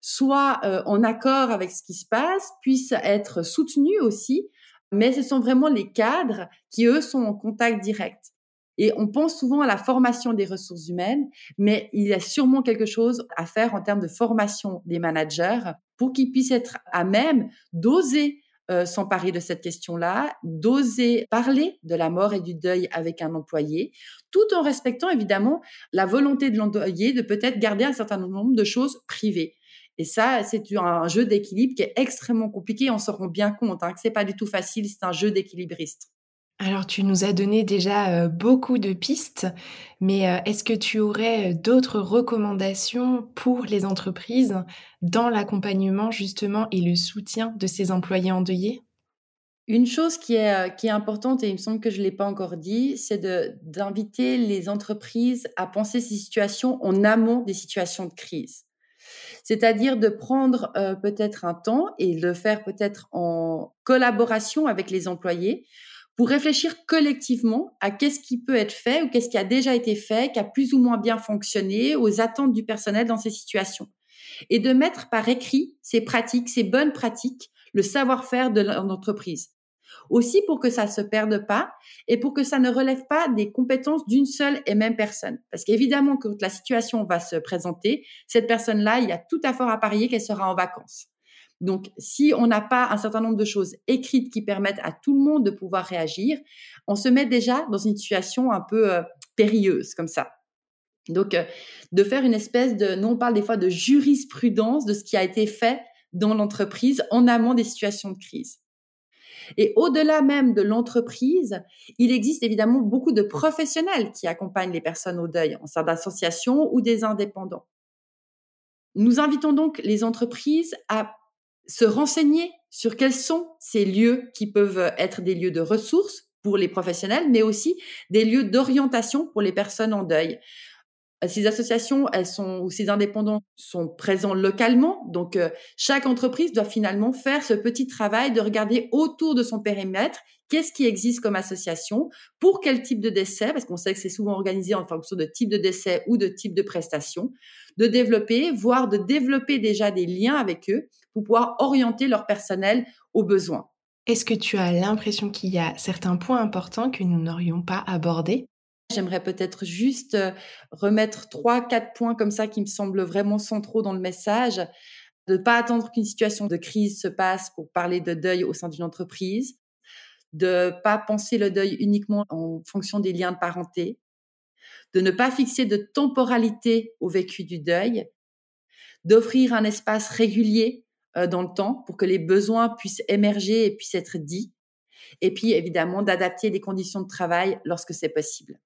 soient 0.01 0.59
euh, 0.63 0.83
en 0.85 1.03
accord 1.03 1.51
avec 1.51 1.71
ce 1.71 1.83
qui 1.83 1.93
se 1.93 2.05
passe, 2.05 2.51
puissent 2.61 2.93
être 3.03 3.43
soutenues 3.43 3.99
aussi, 3.99 4.47
mais 4.91 5.11
ce 5.11 5.21
sont 5.21 5.39
vraiment 5.39 5.67
les 5.67 5.91
cadres 5.91 6.47
qui, 6.69 6.85
eux, 6.85 7.01
sont 7.01 7.23
en 7.23 7.33
contact 7.33 7.83
direct. 7.83 8.34
Et 8.77 8.91
on 8.97 9.07
pense 9.07 9.39
souvent 9.39 9.61
à 9.61 9.67
la 9.67 9.77
formation 9.77 10.33
des 10.33 10.45
ressources 10.45 10.87
humaines, 10.87 11.29
mais 11.57 11.89
il 11.93 12.07
y 12.07 12.13
a 12.13 12.19
sûrement 12.19 12.61
quelque 12.61 12.85
chose 12.85 13.27
à 13.37 13.45
faire 13.45 13.73
en 13.73 13.81
termes 13.81 14.01
de 14.01 14.07
formation 14.07 14.81
des 14.85 14.99
managers 14.99 15.71
pour 15.97 16.11
qu'ils 16.11 16.31
puissent 16.31 16.51
être 16.51 16.77
à 16.91 17.03
même 17.03 17.49
d'oser 17.73 18.39
euh, 18.71 18.85
s'emparer 18.85 19.31
de 19.31 19.39
cette 19.39 19.61
question-là, 19.61 20.35
d'oser 20.43 21.27
parler 21.29 21.77
de 21.83 21.93
la 21.93 22.09
mort 22.09 22.33
et 22.33 22.41
du 22.41 22.55
deuil 22.55 22.89
avec 22.91 23.21
un 23.21 23.35
employé, 23.35 23.91
tout 24.31 24.55
en 24.55 24.63
respectant 24.63 25.07
évidemment 25.07 25.61
la 25.93 26.07
volonté 26.07 26.49
de 26.49 26.57
l'employé 26.57 27.13
de 27.13 27.21
peut-être 27.21 27.59
garder 27.59 27.83
un 27.83 27.93
certain 27.93 28.17
nombre 28.17 28.55
de 28.55 28.63
choses 28.63 28.97
privées. 29.07 29.53
Et 29.99 30.03
ça, 30.03 30.41
c'est 30.43 30.63
un 30.75 31.07
jeu 31.07 31.25
d'équilibre 31.25 31.75
qui 31.75 31.83
est 31.83 31.93
extrêmement 31.95 32.49
compliqué. 32.49 32.89
On 32.89 32.97
se 32.97 33.11
rend 33.11 33.27
bien 33.27 33.51
compte 33.51 33.83
hein, 33.83 33.93
que 33.93 33.99
c'est 34.01 34.09
pas 34.09 34.25
du 34.25 34.35
tout 34.35 34.47
facile. 34.47 34.89
C'est 34.89 35.05
un 35.05 35.11
jeu 35.11 35.29
d'équilibriste. 35.29 36.09
Alors 36.57 36.87
tu 36.87 37.03
nous 37.03 37.25
as 37.25 37.33
donné 37.33 37.63
déjà 37.63 38.07
euh, 38.11 38.27
beaucoup 38.29 38.77
de 38.77 38.93
pistes, 38.93 39.47
mais 39.99 40.29
euh, 40.29 40.37
est-ce 40.45 40.63
que 40.63 40.73
tu 40.73 40.99
aurais 40.99 41.51
euh, 41.51 41.53
d'autres 41.53 41.99
recommandations 41.99 43.27
pour 43.35 43.63
les 43.63 43.83
entreprises 43.83 44.55
dans 45.01 45.29
l'accompagnement 45.29 46.11
justement 46.11 46.67
et 46.71 46.79
le 46.79 46.95
soutien 46.95 47.53
de 47.57 47.67
ces 47.67 47.91
employés 47.91 48.31
endeuillés? 48.31 48.81
Une 49.67 49.85
chose 49.85 50.17
qui 50.17 50.35
est, 50.35 50.75
qui 50.77 50.87
est 50.87 50.91
importante, 50.91 51.43
et 51.43 51.49
il 51.49 51.53
me 51.53 51.57
semble 51.57 51.79
que 51.79 51.89
je 51.89 51.97
ne 51.97 52.03
l'ai 52.03 52.11
pas 52.11 52.27
encore 52.27 52.55
dit, 52.55 52.97
c'est 52.99 53.17
d'inviter 53.63 54.37
les 54.37 54.69
entreprises 54.69 55.47
à 55.57 55.65
penser 55.65 55.99
ces 55.99 56.15
situations 56.15 56.77
en 56.85 57.03
amont 57.03 57.41
des 57.41 57.55
situations 57.55 58.05
de 58.05 58.13
crise. 58.13 58.65
C'est-à-dire 59.43 59.97
de 59.97 60.07
prendre 60.07 60.71
peut-être 61.01 61.45
un 61.45 61.55
temps 61.55 61.87
et 61.97 62.13
le 62.13 62.35
faire 62.35 62.63
peut-être 62.63 63.07
en 63.11 63.73
collaboration 63.83 64.67
avec 64.67 64.91
les 64.91 65.07
employés 65.07 65.65
pour 66.15 66.29
réfléchir 66.29 66.85
collectivement 66.85 67.75
à 67.81 67.91
qu'est-ce 67.91 68.19
qui 68.19 68.41
peut 68.41 68.55
être 68.55 68.71
fait 68.71 69.01
ou 69.01 69.09
qu'est-ce 69.09 69.29
qui 69.29 69.37
a 69.37 69.43
déjà 69.43 69.75
été 69.75 69.95
fait, 69.95 70.31
qui 70.31 70.39
a 70.39 70.43
plus 70.43 70.73
ou 70.73 70.79
moins 70.79 70.97
bien 70.97 71.17
fonctionné, 71.17 71.95
aux 71.95 72.21
attentes 72.21 72.53
du 72.53 72.63
personnel 72.63 73.05
dans 73.05 73.17
ces 73.17 73.29
situations. 73.29 73.87
Et 74.49 74.59
de 74.59 74.73
mettre 74.73 75.09
par 75.09 75.27
écrit 75.27 75.77
ces 75.81 76.01
pratiques, 76.01 76.49
ces 76.49 76.63
bonnes 76.63 76.93
pratiques, 76.93 77.51
le 77.73 77.81
savoir-faire 77.81 78.51
de 78.51 78.61
l'entreprise. 78.61 79.49
Aussi 80.09 80.41
pour 80.45 80.59
que 80.59 80.69
ça 80.69 80.87
se 80.87 81.01
perde 81.01 81.45
pas 81.47 81.73
et 82.07 82.17
pour 82.17 82.33
que 82.33 82.43
ça 82.43 82.59
ne 82.59 82.69
relève 82.69 83.05
pas 83.09 83.27
des 83.29 83.51
compétences 83.51 84.05
d'une 84.07 84.25
seule 84.25 84.61
et 84.65 84.75
même 84.75 84.95
personne. 84.95 85.39
Parce 85.51 85.63
qu'évidemment, 85.63 86.17
quand 86.17 86.41
la 86.41 86.49
situation 86.49 87.03
va 87.05 87.19
se 87.19 87.35
présenter, 87.35 88.05
cette 88.27 88.47
personne-là, 88.47 88.99
il 88.99 89.09
y 89.09 89.11
a 89.11 89.17
tout 89.17 89.41
à 89.43 89.53
fort 89.53 89.69
à 89.69 89.79
parier 89.79 90.07
qu'elle 90.07 90.21
sera 90.21 90.49
en 90.49 90.55
vacances. 90.55 91.07
Donc, 91.65 91.89
si 91.97 92.31
on 92.37 92.45
n'a 92.45 92.61
pas 92.61 92.89
un 92.91 92.97
certain 92.97 93.21
nombre 93.21 93.37
de 93.37 93.43
choses 93.43 93.75
écrites 93.87 94.31
qui 94.31 94.43
permettent 94.43 94.79
à 94.83 94.91
tout 94.91 95.15
le 95.15 95.19
monde 95.19 95.43
de 95.43 95.49
pouvoir 95.49 95.83
réagir, 95.83 96.37
on 96.85 96.95
se 96.95 97.09
met 97.09 97.25
déjà 97.25 97.65
dans 97.71 97.79
une 97.79 97.97
situation 97.97 98.51
un 98.51 98.61
peu 98.61 98.93
euh, 98.93 99.01
périlleuse 99.35 99.95
comme 99.95 100.07
ça. 100.07 100.29
Donc, 101.09 101.33
euh, 101.33 101.43
de 101.91 102.03
faire 102.03 102.23
une 102.23 102.35
espèce 102.35 102.77
de, 102.77 102.93
nous 102.93 103.07
on 103.09 103.17
parle 103.17 103.33
des 103.33 103.41
fois 103.41 103.57
de 103.57 103.67
jurisprudence 103.67 104.85
de 104.85 104.93
ce 104.93 105.03
qui 105.03 105.17
a 105.17 105.23
été 105.23 105.47
fait 105.47 105.81
dans 106.13 106.35
l'entreprise 106.35 107.03
en 107.09 107.27
amont 107.27 107.55
des 107.55 107.63
situations 107.63 108.11
de 108.11 108.19
crise. 108.19 108.59
Et 109.57 109.73
au-delà 109.75 110.21
même 110.21 110.53
de 110.53 110.61
l'entreprise, 110.61 111.63
il 111.97 112.11
existe 112.11 112.43
évidemment 112.43 112.79
beaucoup 112.79 113.11
de 113.11 113.23
professionnels 113.23 114.11
qui 114.11 114.27
accompagnent 114.27 114.71
les 114.71 114.81
personnes 114.81 115.19
au 115.19 115.27
deuil, 115.27 115.57
en 115.61 115.65
sein 115.65 115.81
d'associations 115.81 116.71
ou 116.71 116.81
des 116.81 117.03
indépendants. 117.03 117.65
Nous 118.93 119.19
invitons 119.19 119.51
donc 119.51 119.79
les 119.83 120.03
entreprises 120.03 120.75
à 120.89 121.15
se 121.67 121.85
renseigner 121.85 122.51
sur 122.69 122.95
quels 122.95 123.13
sont 123.13 123.47
ces 123.59 123.85
lieux 123.85 124.29
qui 124.33 124.51
peuvent 124.51 124.93
être 124.97 125.21
des 125.21 125.35
lieux 125.35 125.51
de 125.51 125.61
ressources 125.61 126.23
pour 126.43 126.57
les 126.57 126.67
professionnels, 126.67 127.29
mais 127.31 127.41
aussi 127.41 127.81
des 128.09 128.23
lieux 128.23 128.43
d'orientation 128.43 129.27
pour 129.27 129.41
les 129.41 129.51
personnes 129.51 129.93
en 129.93 130.03
deuil. 130.03 130.39
Ces 131.25 131.47
associations, 131.47 132.07
elles 132.13 132.25
sont 132.25 132.59
ou 132.59 132.69
ces 132.69 132.89
indépendants 132.89 133.41
sont 133.55 133.87
présents 133.87 134.33
localement, 134.33 135.05
donc 135.07 135.35
euh, 135.35 135.49
chaque 135.77 136.05
entreprise 136.05 136.51
doit 136.51 136.65
finalement 136.65 137.13
faire 137.13 137.41
ce 137.41 137.53
petit 137.53 137.87
travail 137.87 138.31
de 138.31 138.41
regarder 138.41 138.89
autour 138.91 139.33
de 139.33 139.41
son 139.41 139.59
périmètre 139.59 140.19
qu'est-ce 140.49 140.71
qui 140.71 140.85
existe 140.85 141.21
comme 141.21 141.35
association, 141.35 142.09
pour 142.39 142.59
quel 142.59 142.81
type 142.81 142.99
de 142.99 143.09
décès, 143.09 143.51
parce 143.53 143.65
qu'on 143.65 143.77
sait 143.77 143.93
que 143.93 143.99
c'est 143.99 144.09
souvent 144.09 144.33
organisé 144.33 144.75
en 144.75 144.85
fonction 144.85 145.15
de 145.15 145.25
type 145.25 145.49
de 145.49 145.57
décès 145.57 146.03
ou 146.07 146.17
de 146.17 146.27
type 146.27 146.53
de 146.53 146.61
prestation, 146.61 147.31
de 147.77 147.87
développer, 147.87 148.51
voire 148.51 148.87
de 148.87 148.97
développer 148.97 149.59
déjà 149.59 149.91
des 149.91 150.05
liens 150.05 150.35
avec 150.35 150.69
eux 150.69 150.87
pour 151.13 151.23
pouvoir 151.23 151.55
orienter 151.59 152.07
leur 152.07 152.25
personnel 152.25 152.85
aux 153.13 153.23
besoins. 153.23 153.67
Est-ce 154.07 154.25
que 154.25 154.35
tu 154.35 154.57
as 154.57 154.71
l'impression 154.71 155.31
qu'il 155.31 155.49
y 155.49 155.57
a 155.57 155.73
certains 155.77 156.17
points 156.17 156.39
importants 156.39 156.91
que 156.91 157.03
nous 157.03 157.19
n'aurions 157.19 157.63
pas 157.63 157.83
abordés? 157.87 158.47
J'aimerais 158.93 159.23
peut-être 159.23 159.65
juste 159.65 160.15
euh, 160.15 160.31
remettre 160.71 161.27
trois, 161.29 161.65
quatre 161.67 161.93
points 161.93 162.15
comme 162.15 162.31
ça 162.31 162.47
qui 162.47 162.61
me 162.61 162.65
semblent 162.65 163.01
vraiment 163.01 163.37
centraux 163.37 163.81
dans 163.81 163.93
le 163.93 163.99
message. 163.99 164.57
De 165.27 165.37
ne 165.37 165.43
pas 165.43 165.57
attendre 165.57 165.91
qu'une 165.91 166.05
situation 166.05 166.47
de 166.47 166.55
crise 166.55 167.01
se 167.01 167.07
passe 167.07 167.49
pour 167.55 167.71
parler 167.71 167.99
de 167.99 168.13
deuil 168.13 168.43
au 168.43 168.53
sein 168.53 168.69
d'une 168.69 168.83
entreprise. 168.83 169.57
De 170.33 170.71
ne 170.71 170.81
pas 170.83 170.97
penser 170.97 171.37
le 171.37 171.49
deuil 171.49 171.75
uniquement 171.79 172.25
en 172.29 172.61
fonction 172.65 172.99
des 172.99 173.11
liens 173.13 173.31
de 173.31 173.39
parenté 173.39 173.97
de 174.95 175.01
ne 175.01 175.11
pas 175.11 175.29
fixer 175.29 175.65
de 175.65 175.75
temporalité 175.75 176.93
au 177.01 177.09
vécu 177.09 177.43
du 177.43 177.59
deuil, 177.59 178.07
d'offrir 179.03 179.53
un 179.53 179.65
espace 179.65 180.09
régulier 180.09 180.85
euh, 181.17 181.27
dans 181.27 181.41
le 181.41 181.53
temps 181.53 181.83
pour 181.85 181.97
que 181.97 182.05
les 182.05 182.17
besoins 182.17 182.69
puissent 182.69 183.03
émerger 183.09 183.65
et 183.65 183.75
puissent 183.75 183.93
être 183.93 184.17
dits, 184.17 184.53
et 185.21 185.33
puis 185.33 185.53
évidemment 185.53 186.01
d'adapter 186.01 186.49
les 186.49 186.59
conditions 186.59 187.01
de 187.01 187.07
travail 187.07 187.59
lorsque 187.65 187.93
c'est 187.93 188.09
possible. 188.09 188.59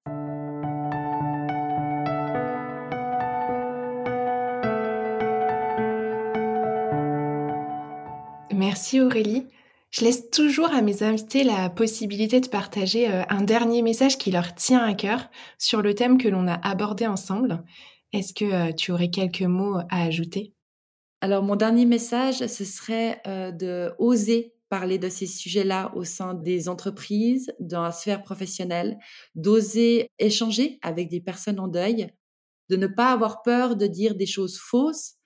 Merci 8.52 9.00
Aurélie. 9.00 9.46
Je 9.90 10.04
laisse 10.04 10.30
toujours 10.30 10.72
à 10.72 10.82
mes 10.82 11.02
invités 11.02 11.42
la 11.42 11.68
possibilité 11.68 12.40
de 12.40 12.46
partager 12.46 13.10
euh, 13.10 13.22
un 13.28 13.42
dernier 13.42 13.82
message 13.82 14.18
qui 14.18 14.30
leur 14.30 14.54
tient 14.54 14.84
à 14.84 14.94
cœur 14.94 15.28
sur 15.58 15.82
le 15.82 15.94
thème 15.94 16.16
que 16.16 16.28
l'on 16.28 16.46
a 16.46 16.54
abordé 16.54 17.06
ensemble. 17.06 17.64
Est-ce 18.12 18.32
que 18.32 18.44
euh, 18.44 18.72
tu 18.72 18.92
aurais 18.92 19.10
quelques 19.10 19.42
mots 19.42 19.78
à 19.90 20.02
ajouter? 20.02 20.54
Alors 21.20 21.42
mon 21.42 21.56
dernier 21.56 21.86
message, 21.86 22.46
ce 22.46 22.64
serait 22.64 23.20
euh, 23.26 23.50
de 23.50 23.92
oser 23.98 24.54
parler 24.70 24.98
de 24.98 25.10
ces 25.10 25.26
sujets-là 25.26 25.92
au 25.94 26.04
sein 26.04 26.32
des 26.32 26.68
entreprises, 26.68 27.52
dans 27.60 27.82
la 27.82 27.92
sphère 27.92 28.22
professionnelle, 28.22 28.96
d'oser 29.34 30.08
échanger 30.18 30.78
avec 30.80 31.10
des 31.10 31.20
personnes 31.20 31.60
en 31.60 31.68
deuil, 31.68 32.08
de 32.70 32.76
ne 32.76 32.86
pas 32.86 33.12
avoir 33.12 33.42
peur 33.42 33.76
de 33.76 33.86
dire 33.86 34.14
des 34.14 34.26
choses 34.26 34.58
fausses, 34.58 35.16